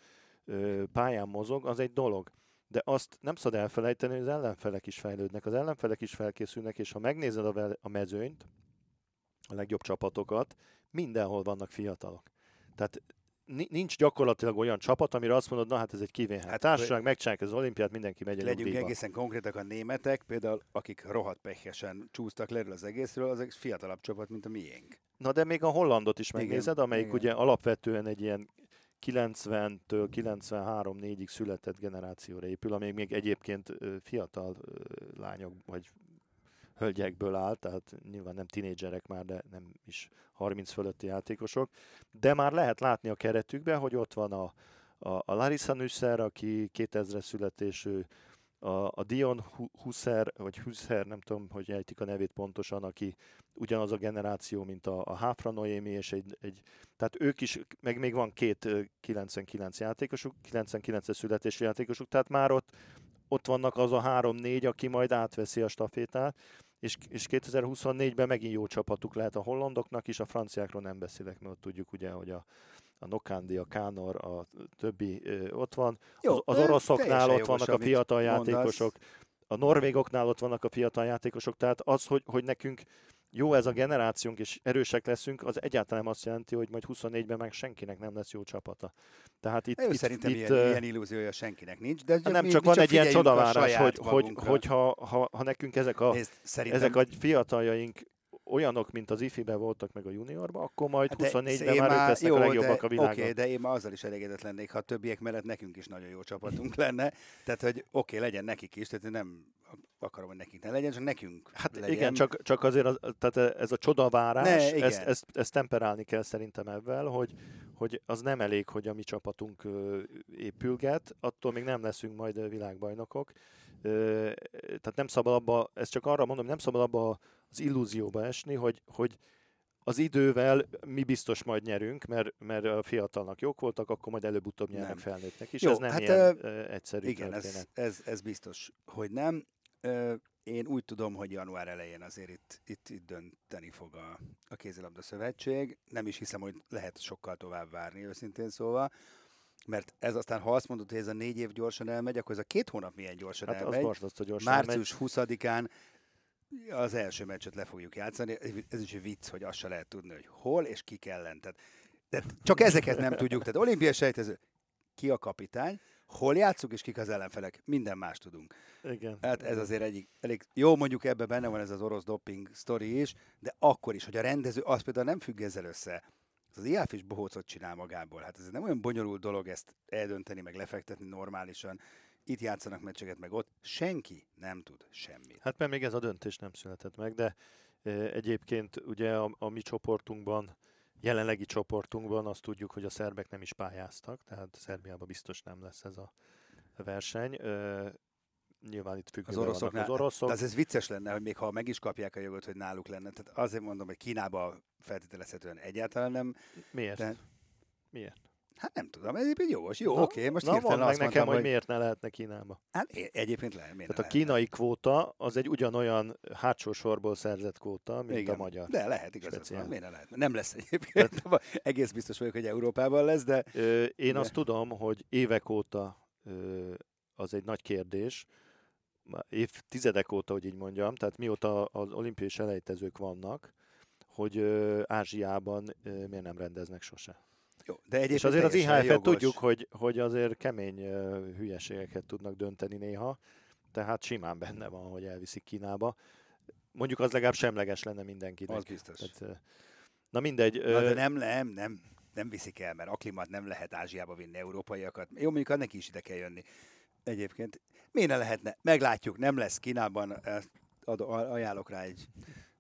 pályán 0.92 1.28
mozog, 1.28 1.66
az 1.66 1.80
egy 1.80 1.94
dolog. 1.94 2.32
De 2.68 2.82
azt 2.86 3.18
nem 3.22 3.36
szabad 3.36 3.60
elfelejteni, 3.60 4.14
hogy 4.14 4.22
az 4.22 4.28
ellenfelek 4.28 4.88
is 4.88 5.00
fejlődnek, 5.00 5.46
az 5.46 5.54
ellenfelek 5.54 6.02
is 6.02 6.16
felkészülnek, 6.16 6.80
és 6.80 6.92
ha 6.92 7.00
megnézed 7.00 7.46
a, 7.46 7.78
a 7.82 7.90
mezőnyt, 7.90 8.48
a 9.48 9.54
legjobb 9.54 9.82
csapatokat, 9.82 10.56
mindenhol 10.92 11.42
vannak 11.42 11.72
fiatalok. 11.72 12.32
Tehát 12.76 13.02
nincs 13.70 13.98
gyakorlatilag 13.98 14.58
olyan 14.58 14.78
csapat, 14.78 15.14
amire 15.14 15.36
azt 15.36 15.50
mondod, 15.50 15.70
na 15.70 15.78
hát 15.78 15.94
ez 15.94 16.02
egy 16.02 16.12
kivéhet. 16.12 16.46
Hát, 16.46 16.60
társaság 16.60 17.04
megcsinálják 17.04 17.44
az 17.44 17.54
olimpiát, 17.54 17.92
mindenki 17.92 18.24
megy 18.24 18.42
Legyünk 18.42 18.76
egészen 18.76 19.12
konkrétak 19.12 19.56
a 19.56 19.64
németek, 19.64 20.22
például 20.22 20.62
akik 20.72 21.06
rohadt 21.06 21.40
pehesen 21.40 22.10
csúsztak 22.12 22.50
le 22.50 22.64
az 22.70 22.84
egészről, 22.84 23.30
az 23.30 23.40
egy 23.40 23.54
fiatalabb 23.54 24.00
csapat, 24.00 24.30
mint 24.30 24.46
a 24.46 24.50
miénk. 24.50 25.00
Na 25.18 25.32
de 25.32 25.44
még 25.44 25.64
a 25.64 25.70
hollandot 25.70 26.20
is 26.20 26.32
megnézed, 26.32 26.74
igen, 26.74 26.84
amelyik 26.84 27.06
igen. 27.06 27.18
ugye 27.18 27.32
alapvetően 27.32 28.08
egy 28.08 28.22
ilyen 28.22 28.50
90-től 29.06 30.08
93-4-ig 30.16 31.28
született 31.28 31.80
generációra 31.80 32.48
épül, 32.48 32.74
ami 32.74 32.92
még 32.92 33.14
egyébként 33.14 33.74
fiatal 34.04 34.58
lányok 35.18 35.54
vagy 35.66 35.92
hölgyekből 36.76 37.36
áll, 37.36 37.56
tehát 37.56 37.96
nyilván 38.12 38.36
nem 38.36 38.48
tinédzserek 38.48 39.08
már, 39.08 39.26
de 39.26 39.44
nem 39.52 39.72
is 39.86 40.10
30 40.32 40.72
fölötti 40.72 41.06
játékosok, 41.06 41.70
de 42.12 42.34
már 42.34 42.52
lehet 42.52 42.80
látni 42.80 43.10
a 43.10 43.16
keretükben, 43.16 43.80
hogy 43.80 43.96
ott 43.96 44.14
van 44.14 44.32
a, 44.32 44.54
a, 45.00 45.10
a 45.10 45.34
Larissa 45.34 45.74
Nüsser, 45.74 46.20
aki 46.20 46.70
2000-es 46.74 47.24
születésű, 47.24 48.02
a, 48.60 48.70
a 48.70 49.04
Dion 49.04 49.44
Husser, 49.82 50.34
vagy 50.38 50.60
Husser, 50.60 51.06
nem 51.06 51.20
tudom, 51.20 51.48
hogy 51.50 51.72
ejtik 51.72 52.02
a 52.02 52.06
nevét 52.06 52.32
pontosan, 52.32 52.84
aki 52.84 53.16
ugyanaz 53.54 53.92
a 53.92 53.98
generáció, 53.98 54.64
mint 54.64 54.88
a, 54.88 55.02
a 55.06 55.16
Háfra 55.16 55.52
Noémi, 55.52 55.90
és 55.90 56.12
egy, 56.12 56.38
egy, 56.42 56.62
tehát 56.96 57.22
ők 57.22 57.42
is, 57.42 57.60
meg 57.82 58.00
még 58.00 58.14
van 58.14 58.34
két 58.34 58.68
99 59.00 59.80
játékosuk, 59.80 60.34
99-es 60.52 61.14
születési 61.14 61.64
játékosuk, 61.64 62.08
tehát 62.08 62.30
már 62.30 62.52
ott, 62.52 62.70
ott 63.28 63.48
vannak 63.48 63.78
az 63.78 63.92
a 63.92 64.00
három-négy, 64.00 64.66
aki 64.66 64.88
majd 64.88 65.12
átveszi 65.12 65.62
a 65.62 65.68
stafétát, 65.68 66.38
és, 66.80 66.98
és 67.10 67.28
2024-ben 67.30 68.28
megint 68.28 68.54
jó 68.54 68.68
csapatuk 68.68 69.16
lehet 69.16 69.36
a 69.36 69.42
hollandoknak 69.42 70.08
is, 70.08 70.20
a 70.20 70.26
franciákról 70.26 70.82
nem 70.82 71.00
beszélek, 71.00 71.40
mert 71.40 71.54
ott 71.54 71.62
tudjuk 71.62 71.92
ugye, 71.92 72.10
hogy 72.10 72.30
a, 72.30 72.46
a 73.00 73.08
Nokandi, 73.08 73.58
a 73.58 73.64
Kánor, 73.64 74.26
a 74.26 74.48
többi 74.78 75.22
ott 75.52 75.74
van. 75.74 76.00
Jó, 76.22 76.34
az, 76.34 76.42
az 76.46 76.58
oroszoknál 76.58 77.30
ott 77.30 77.46
vannak 77.46 77.70
a 77.70 77.80
fiatal 77.80 78.22
játékosok, 78.22 78.92
a 79.48 79.56
norvégoknál 79.56 80.28
ott 80.28 80.40
vannak 80.40 80.64
a 80.64 80.70
fiatal 80.70 81.06
játékosok, 81.06 81.58
tehát 81.58 81.82
az, 81.82 82.06
hogy, 82.06 82.24
hogy 82.26 82.44
nekünk 82.44 82.82
jó 83.30 83.54
ez 83.54 83.66
a 83.66 83.72
generációnk, 83.72 84.40
és 84.40 84.60
erősek 84.64 85.06
leszünk, 85.06 85.44
az 85.44 85.62
egyáltalán 85.62 86.04
nem 86.04 86.12
azt 86.12 86.26
jelenti, 86.26 86.56
hogy 86.56 86.70
majd 86.70 86.84
24-ben 86.88 87.38
meg 87.38 87.52
senkinek 87.52 88.00
nem 88.00 88.16
lesz 88.16 88.32
jó 88.32 88.44
csapata. 88.44 88.94
Tehát 89.40 89.68
itt, 89.68 89.82
Jó, 89.82 89.92
itt, 89.92 89.98
szerintem 89.98 90.32
itt, 90.32 90.38
ilyen, 90.38 90.52
uh, 90.52 90.68
ilyen 90.68 90.84
illúziója 90.84 91.32
senkinek 91.32 91.80
nincs. 91.80 92.04
De 92.04 92.20
nem 92.24 92.46
mi, 92.46 92.52
csak 92.52 92.62
mi 92.62 92.68
van 92.68 92.76
csak 92.76 92.84
egy 92.84 92.92
ilyen 92.92 93.10
csodavárás, 93.10 93.76
hogy, 93.76 93.98
hogy, 93.98 94.32
hogyha 94.36 94.96
ha, 95.06 95.30
ha 95.32 95.44
nekünk 95.44 95.76
ezek 95.76 96.00
a, 96.00 96.14
Nézd, 96.14 96.32
ezek 96.56 96.96
a 96.96 97.06
fiataljaink 97.20 98.00
olyanok, 98.50 98.92
mint 98.92 99.12
az 99.12 99.22
ifi 99.22 99.44
voltak 99.44 99.94
meg 99.94 100.06
a 100.06 100.10
juniorban, 100.10 100.64
akkor 100.64 100.90
majd 100.90 101.10
hát 101.10 101.32
24-ben 101.32 101.76
már 101.78 101.92
ők 101.92 101.98
lesznek 101.98 102.32
jó, 102.32 102.36
a 102.36 102.40
legjobbak 102.40 102.80
de, 102.80 102.86
a 102.86 102.90
világon. 102.90 103.12
Oké, 103.12 103.22
okay, 103.22 103.34
de 103.34 103.48
én 103.48 103.60
már 103.60 103.74
azzal 103.74 103.92
is 103.92 104.04
elégedett 104.04 104.42
lennék, 104.42 104.72
ha 104.72 104.78
a 104.78 104.82
többiek 104.82 105.20
mellett 105.20 105.44
nekünk 105.44 105.78
is 105.78 105.86
nagyon 105.86 106.10
jó 106.10 106.24
csapatunk 106.24 106.76
lenne. 106.84 107.14
Tehát, 107.46 107.62
hogy 107.62 107.86
oké, 107.92 108.16
okay, 108.16 108.20
legyen 108.20 108.44
nekik 108.44 108.76
is, 108.76 108.88
tehát 108.88 109.10
nem 109.10 109.46
akarom, 110.00 110.30
hogy 110.30 110.38
nekik 110.38 110.64
ne 110.64 110.72
legyen, 110.72 110.92
csak 110.92 111.04
nekünk 111.04 111.50
Hát 111.54 111.76
legyen. 111.76 111.92
igen, 111.92 112.14
csak, 112.14 112.42
csak 112.42 112.64
azért 112.64 112.86
az, 112.86 113.00
tehát 113.20 113.56
ez 113.56 113.72
a 113.72 113.78
csodavárás, 113.78 114.72
ne, 114.72 114.84
ezt, 114.84 115.02
ezt, 115.02 115.26
ezt, 115.34 115.52
temperálni 115.52 116.04
kell 116.04 116.22
szerintem 116.22 116.68
ebben, 116.68 117.08
hogy, 117.08 117.34
hogy 117.74 118.02
az 118.06 118.22
nem 118.22 118.42
elég, 118.42 118.70
hogy 118.70 118.88
a 118.88 118.94
mi 118.94 119.04
csapatunk 119.04 119.64
épülget, 120.38 121.16
attól 121.20 121.52
még 121.52 121.64
nem 121.64 121.82
leszünk 121.82 122.16
majd 122.16 122.50
világbajnokok. 122.50 123.32
Tehát 123.82 124.96
nem 124.96 125.08
szabad 125.08 125.34
abba, 125.34 125.72
ezt 125.74 125.92
csak 125.92 126.06
arra 126.06 126.26
mondom, 126.26 126.46
nem 126.46 126.58
szabad 126.58 126.82
abba 126.82 127.20
az 127.50 127.60
illúzióba 127.60 128.26
esni, 128.26 128.54
hogy, 128.54 128.82
hogy 128.86 129.18
az 129.88 129.98
idővel 129.98 130.66
mi 130.86 131.04
biztos 131.04 131.44
majd 131.44 131.64
nyerünk, 131.64 132.06
mert, 132.06 132.34
mert 132.40 132.66
a 132.66 132.84
fiatalnak 132.84 133.42
jók 133.42 133.60
voltak, 133.60 133.90
akkor 133.90 134.12
majd 134.12 134.26
előbb-utóbb 134.26 134.70
nyernek 134.70 134.90
Nem. 134.90 134.98
felnőttnek 134.98 135.54
is. 135.54 135.62
Jó, 135.62 135.72
ez 135.72 135.78
nem 135.78 135.90
hát, 135.90 136.00
ilyen 136.00 136.38
ö, 136.42 136.72
egyszerű 136.72 137.08
Igen, 137.08 137.30
történet. 137.30 137.68
ez, 137.74 137.86
ez, 137.86 138.02
ez 138.06 138.22
biztos, 138.22 138.72
hogy 138.86 139.12
nem. 139.12 139.46
Én 140.44 140.68
úgy 140.68 140.86
tudom, 140.86 141.14
hogy 141.14 141.32
január 141.32 141.68
elején 141.68 142.02
azért 142.02 142.30
itt, 142.30 142.62
itt, 142.66 142.90
itt 142.90 143.06
dönteni 143.06 143.70
fog 143.70 143.96
a, 143.96 144.20
a 144.48 144.56
kézilabda 144.56 145.02
szövetség. 145.02 145.78
Nem 145.90 146.08
is 146.08 146.18
hiszem, 146.18 146.42
hogy 146.42 146.64
lehet 146.70 147.02
sokkal 147.02 147.36
tovább 147.36 147.72
várni, 147.72 148.06
őszintén 148.06 148.50
szóval. 148.50 148.92
Mert 149.66 149.94
ez 150.00 150.16
aztán, 150.16 150.40
ha 150.40 150.56
azt 150.56 150.68
mondod, 150.68 150.90
hogy 150.90 151.00
ez 151.00 151.08
a 151.08 151.14
négy 151.14 151.38
év 151.38 151.52
gyorsan 151.52 151.90
elmegy, 151.90 152.18
akkor 152.18 152.32
ez 152.32 152.42
a 152.42 152.44
két 152.44 152.70
hónap 152.70 152.96
milyen 152.96 153.16
gyorsan 153.16 153.48
Hát 153.48 153.58
az 153.58 153.64
elmegy. 153.64 153.82
borzasztó 153.82 154.24
gyorsan. 154.24 154.54
Március 154.54 154.96
20-án 155.00 155.68
az 156.70 156.94
első 156.94 157.26
meccset 157.26 157.56
le 157.56 157.66
fogjuk 157.66 157.96
játszani. 157.96 158.38
Ez 158.70 158.82
is 158.82 158.94
egy 158.94 159.02
vicc, 159.02 159.28
hogy 159.28 159.44
azt 159.44 159.58
se 159.58 159.68
lehet 159.68 159.88
tudni, 159.88 160.14
hogy 160.14 160.28
hol 160.30 160.66
és 160.66 160.82
ki 160.84 161.00
ellen. 161.02 161.40
Tehát, 161.40 161.58
de 162.10 162.24
csak 162.44 162.60
ezeket 162.60 162.98
nem 162.98 163.16
tudjuk. 163.16 163.40
Tehát 163.40 163.56
olimpiai 163.56 163.94
sejtező, 163.94 164.40
ki 164.96 165.10
a 165.10 165.18
kapitány, 165.18 165.80
hol 166.08 166.36
játszunk 166.36 166.74
és 166.74 166.82
kik 166.82 166.98
az 166.98 167.10
ellenfelek. 167.10 167.62
Minden 167.66 167.98
más 167.98 168.18
tudunk. 168.18 168.54
Igen. 168.84 169.18
Hát 169.22 169.44
ez 169.44 169.58
azért 169.58 169.82
egyik, 169.82 170.10
elég 170.20 170.44
jó, 170.54 170.76
mondjuk 170.76 171.04
ebben 171.04 171.28
benne 171.28 171.48
van 171.48 171.60
ez 171.60 171.70
az 171.70 171.82
orosz 171.82 172.04
doping 172.04 172.50
sztori 172.54 173.00
is, 173.00 173.14
de 173.40 173.56
akkor 173.60 173.96
is, 173.96 174.06
hogy 174.06 174.18
a 174.18 174.22
rendező, 174.22 174.62
az 174.62 174.82
például 174.82 175.06
nem 175.06 175.20
függ 175.20 175.42
ezzel 175.42 175.66
össze. 175.66 176.04
Az 176.56 176.66
IAF 176.66 176.94
is 176.94 177.04
bohócot 177.04 177.46
csinál 177.46 177.76
magából. 177.76 178.22
Hát 178.22 178.40
ez 178.40 178.50
nem 178.50 178.64
olyan 178.64 178.82
bonyolult 178.82 179.22
dolog 179.22 179.48
ezt 179.48 179.76
eldönteni, 179.86 180.42
meg 180.42 180.56
lefektetni 180.56 181.08
normálisan. 181.08 181.80
Itt 182.30 182.40
játszanak 182.40 182.82
meccseket, 182.82 183.18
meg 183.18 183.34
ott. 183.34 183.48
Senki 183.62 184.28
nem 184.36 184.64
tud 184.64 184.88
semmit. 184.90 185.38
Hát 185.42 185.58
mert 185.58 185.72
még 185.72 185.84
ez 185.84 185.94
a 185.94 186.00
döntés 186.00 186.38
nem 186.38 186.54
született 186.54 186.96
meg, 186.96 187.14
de 187.14 187.36
e, 187.84 187.90
egyébként 187.92 188.76
ugye 188.86 189.18
a, 189.18 189.36
a 189.40 189.50
mi 189.50 189.62
csoportunkban, 189.62 190.58
jelenlegi 191.00 191.46
csoportunkban 191.46 192.28
azt 192.28 192.42
tudjuk, 192.42 192.72
hogy 192.72 192.84
a 192.86 192.90
szerbek 192.90 193.30
nem 193.30 193.42
is 193.42 193.54
pályáztak, 193.54 194.24
tehát 194.24 194.56
Szerbiában 194.56 195.08
biztos 195.08 195.42
nem 195.42 195.64
lesz 195.64 195.84
ez 195.84 195.98
a 195.98 196.12
verseny. 196.76 197.34
E, 197.36 197.94
nyilván 198.70 198.98
itt 198.98 199.10
függőben 199.10 199.36
vannak 199.36 199.50
oroszoknál- 199.50 199.88
az 199.90 199.94
oroszok. 199.94 200.28
De 200.28 200.34
az 200.34 200.44
ez 200.44 200.56
vicces 200.56 200.88
lenne, 200.88 201.12
hogy 201.12 201.22
még 201.22 201.38
ha 201.38 201.52
meg 201.52 201.68
is 201.68 201.80
kapják 201.80 202.16
a 202.16 202.20
jogot, 202.20 202.46
hogy 202.46 202.56
náluk 202.56 202.88
lenne. 202.88 203.10
Tehát 203.12 203.38
azért 203.38 203.64
mondom, 203.64 203.88
hogy 203.88 203.98
Kínába 203.98 204.58
feltételezhetően 204.80 205.58
egyáltalán 205.58 206.12
nem. 206.12 206.36
Miért? 206.72 206.98
de- 206.98 207.16
Miért? 207.90 208.27
Hát 208.58 208.74
nem 208.74 208.90
tudom, 208.90 209.16
ez 209.16 209.24
egyébként 209.24 209.50
jogos. 209.50 209.80
Jó, 209.80 209.96
Na, 209.96 210.02
oké, 210.02 210.30
most 210.30 210.46
Na, 210.46 210.52
hirtelen 210.52 210.80
meg 210.80 210.88
azt 210.88 210.98
nekem, 211.00 211.12
mondtam, 211.14 211.26
hogy, 211.26 211.36
hogy... 211.36 211.44
miért 211.44 211.68
ne 211.68 211.78
lehetne 211.78 212.10
Kínába. 212.10 212.62
Hát 212.72 212.92
egyébként 213.12 213.54
lehet, 213.54 213.76
miért 213.76 213.90
Tehát 213.90 214.12
a 214.12 214.16
lehetne? 214.16 214.20
kínai 214.34 214.46
kvóta 214.46 215.14
az 215.18 215.38
egy 215.38 215.50
ugyanolyan 215.50 216.20
hátsó 216.34 216.72
sorból 216.72 217.16
szerzett 217.16 217.58
kvóta, 217.60 218.04
mint 218.04 218.20
Igen. 218.20 218.34
a 218.36 218.38
magyar. 218.38 218.68
De 218.70 218.88
lehet, 218.88 219.16
igazad 219.16 219.50
van. 219.50 219.68
Miért 219.68 219.84
ne 219.84 219.90
lehet? 219.90 220.10
Nem 220.10 220.34
lesz 220.34 220.54
egyébként. 220.54 221.24
Egész 221.54 221.92
biztos 221.92 222.18
vagyok, 222.20 222.34
hogy 222.34 222.46
Európában 222.46 223.06
lesz, 223.06 223.24
de 223.24 223.44
Ö, 223.54 223.84
én 223.84 224.14
De- 224.14 224.20
azt 224.20 224.34
tudom, 224.34 224.70
hogy 224.70 225.06
évek 225.10 225.50
óta 225.50 226.10
ö, 226.24 226.74
az 227.16 227.34
egy 227.34 227.44
nagy 227.44 227.62
kérdés, 227.62 228.26
évtizedek 229.30 230.12
óta, 230.12 230.34
hogy 230.34 230.46
így 230.46 230.56
mondjam, 230.56 230.96
tehát 230.96 231.18
mióta 231.18 231.66
az 231.66 231.92
olimpiai 231.92 232.30
selejtezők 232.30 232.98
vannak, 232.98 233.54
hogy 234.08 234.38
ö, 234.38 234.82
Ázsiában 234.88 235.76
ö, 235.84 236.08
miért 236.08 236.24
nem 236.24 236.38
rendeznek 236.38 236.82
sose. 236.82 237.26
Jó. 237.68 237.80
De 237.86 237.98
egyébként 237.98 238.20
És 238.20 238.24
azért 238.24 238.44
az 238.44 238.54
IHF-et 238.54 239.02
tudjuk, 239.02 239.38
hogy, 239.38 239.68
hogy 239.72 240.00
azért 240.00 240.38
kemény 240.38 240.80
hülyeségeket 241.38 242.06
tudnak 242.06 242.36
dönteni 242.36 242.76
néha, 242.76 243.20
tehát 243.72 244.04
simán 244.04 244.40
benne 244.40 244.68
van, 244.68 244.90
hogy 244.90 245.06
elviszik 245.06 245.44
Kínába. 245.44 245.96
Mondjuk 246.72 247.00
az 247.00 247.12
legalább 247.12 247.34
semleges 247.34 247.84
lenne 247.84 248.04
mindenkinek. 248.04 248.58
Az 248.58 248.64
biztos. 248.64 248.98
Tehát, 248.98 249.42
na 250.10 250.20
mindegy. 250.20 250.62
Na, 250.62 250.82
de 250.82 250.94
nem, 250.94 251.14
nem, 251.14 251.48
nem, 251.48 251.82
nem 252.14 252.30
viszik 252.30 252.60
el, 252.60 252.74
mert 252.74 252.90
aklimat 252.90 253.30
nem 253.30 253.48
lehet 253.48 253.74
Ázsiába 253.74 254.16
vinni 254.16 254.38
európaiakat. 254.38 255.10
Jó, 255.16 255.32
mondjuk 255.32 255.58
neki 255.58 255.78
is 255.78 255.88
ide 255.88 256.00
kell 256.00 256.18
jönni. 256.18 256.44
Egyébként 257.04 257.62
miért 257.92 258.10
ne 258.10 258.18
lehetne? 258.18 258.58
Meglátjuk, 258.62 259.18
nem 259.18 259.38
lesz 259.38 259.58
Kínában, 259.58 260.22
ad, 260.84 261.02
ajánlok 261.02 261.70
rá 261.70 261.82
egy 261.82 262.08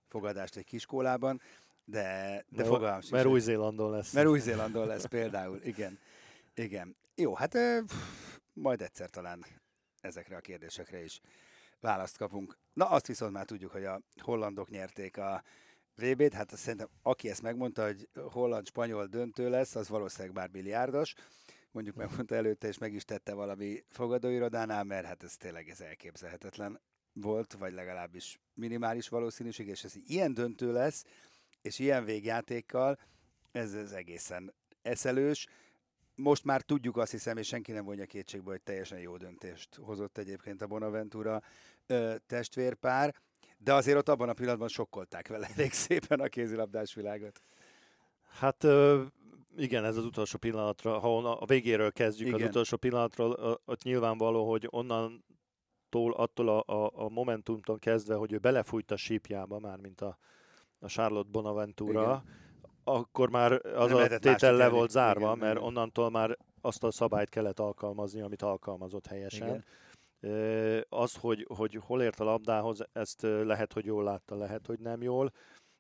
fogadást 0.07 0.55
egy 0.55 0.65
kiskólában, 0.65 1.41
de, 1.89 2.43
de 2.49 2.57
mert, 2.57 2.67
fogalmam 2.67 2.99
sincs. 2.99 3.11
mert 3.13 3.25
Új-Zélandon 3.25 3.91
lesz. 3.91 4.13
Mert 4.13 4.27
Új-Zélandon 4.27 4.87
lesz 4.87 5.05
például, 5.05 5.59
igen. 5.63 5.99
Igen. 6.53 6.95
Jó, 7.15 7.35
hát 7.35 7.51
pff, 7.85 8.37
majd 8.53 8.81
egyszer 8.81 9.09
talán 9.09 9.45
ezekre 10.01 10.35
a 10.35 10.39
kérdésekre 10.39 11.03
is 11.03 11.21
választ 11.79 12.17
kapunk. 12.17 12.57
Na, 12.73 12.89
azt 12.89 13.07
viszont 13.07 13.31
már 13.31 13.45
tudjuk, 13.45 13.71
hogy 13.71 13.85
a 13.85 14.01
hollandok 14.21 14.69
nyerték 14.69 15.17
a 15.17 15.43
VB-t, 15.95 16.33
hát 16.33 16.51
azt 16.51 16.61
szerintem 16.61 16.89
aki 17.01 17.29
ezt 17.29 17.41
megmondta, 17.41 17.85
hogy 17.85 18.09
holland-spanyol 18.13 19.05
döntő 19.05 19.49
lesz, 19.49 19.75
az 19.75 19.89
valószínűleg 19.89 20.35
már 20.35 20.49
milliárdos. 20.51 21.13
Mondjuk 21.71 21.95
megmondta 21.95 22.35
előtte, 22.35 22.67
és 22.67 22.77
meg 22.77 22.93
is 22.93 23.05
tette 23.05 23.33
valami 23.33 23.83
fogadóirodánál, 23.89 24.83
mert 24.83 25.05
hát 25.05 25.23
ez 25.23 25.37
tényleg 25.37 25.69
ez 25.69 25.81
elképzelhetetlen 25.81 26.79
volt, 27.13 27.53
vagy 27.53 27.73
legalábbis 27.73 28.39
minimális 28.53 29.09
valószínűség, 29.09 29.67
és 29.67 29.83
ez 29.83 29.93
ilyen 30.07 30.33
döntő 30.33 30.71
lesz, 30.71 31.03
és 31.67 31.79
ilyen 31.79 32.05
végjátékkal, 32.05 32.99
ez, 33.51 33.73
ez 33.73 33.91
egészen 33.91 34.53
eszelős. 34.81 35.47
Most 36.15 36.43
már 36.43 36.61
tudjuk 36.61 36.97
azt 36.97 37.11
hiszem, 37.11 37.37
és 37.37 37.47
senki 37.47 37.71
nem 37.71 37.85
vonja 37.85 38.05
kétségbe, 38.05 38.49
hogy 38.49 38.61
teljesen 38.61 38.99
jó 38.99 39.17
döntést 39.17 39.75
hozott 39.75 40.17
egyébként 40.17 40.61
a 40.61 40.67
Bonaventura 40.67 41.41
ö, 41.87 42.15
testvérpár, 42.27 43.15
de 43.57 43.73
azért 43.73 43.97
ott 43.97 44.09
abban 44.09 44.29
a 44.29 44.33
pillanatban 44.33 44.67
sokkolták 44.67 45.27
vele 45.27 45.47
elég 45.55 45.71
szépen 45.71 46.19
a 46.19 46.27
kézilabdás 46.27 46.93
világot. 46.93 47.41
Hát 48.29 48.63
ö, 48.63 49.03
igen, 49.57 49.85
ez 49.85 49.97
az 49.97 50.05
utolsó 50.05 50.37
pillanatra, 50.37 50.99
ha 50.99 51.15
onna, 51.15 51.39
a 51.39 51.45
végéről 51.45 51.91
kezdjük, 51.91 52.27
Igen. 52.27 52.41
az 52.41 52.47
utolsó 52.47 52.77
pillanatról, 52.77 53.59
ott 53.65 53.83
nyilvánvaló, 53.83 54.49
hogy 54.49 54.67
onnantól, 54.69 56.13
attól 56.13 56.49
a, 56.49 56.63
a, 56.73 56.91
a 56.93 57.09
momentumtól 57.09 57.79
kezdve, 57.79 58.15
hogy 58.15 58.33
ő 58.33 58.37
belefújt 58.37 58.91
a 58.91 58.97
sípjába, 58.97 59.59
már 59.59 59.77
mint 59.79 60.01
a, 60.01 60.17
a 60.79 60.87
Charlotte 60.87 61.29
Bonaventura, 61.31 62.23
akkor 62.83 63.29
már 63.29 63.51
az 63.65 63.89
Nem 63.89 63.97
a 63.97 64.17
tétel 64.17 64.55
le 64.55 64.69
volt 64.69 64.89
zárva, 64.89 65.25
Igen, 65.25 65.37
mert 65.37 65.55
igen. 65.55 65.67
onnantól 65.67 66.09
már 66.09 66.37
azt 66.61 66.83
a 66.83 66.91
szabályt 66.91 67.29
kellett 67.29 67.59
alkalmazni, 67.59 68.21
amit 68.21 68.41
alkalmazott 68.41 69.07
helyesen. 69.07 69.47
Igen. 69.47 70.85
Az, 70.89 71.15
hogy, 71.15 71.47
hogy 71.55 71.79
hol 71.81 72.01
ért 72.01 72.19
a 72.19 72.23
labdához, 72.23 72.79
ezt 72.93 73.21
lehet, 73.21 73.73
hogy 73.73 73.85
jól 73.85 74.03
látta, 74.03 74.35
lehet, 74.35 74.65
hogy 74.65 74.79
nem 74.79 75.01
jól. 75.01 75.31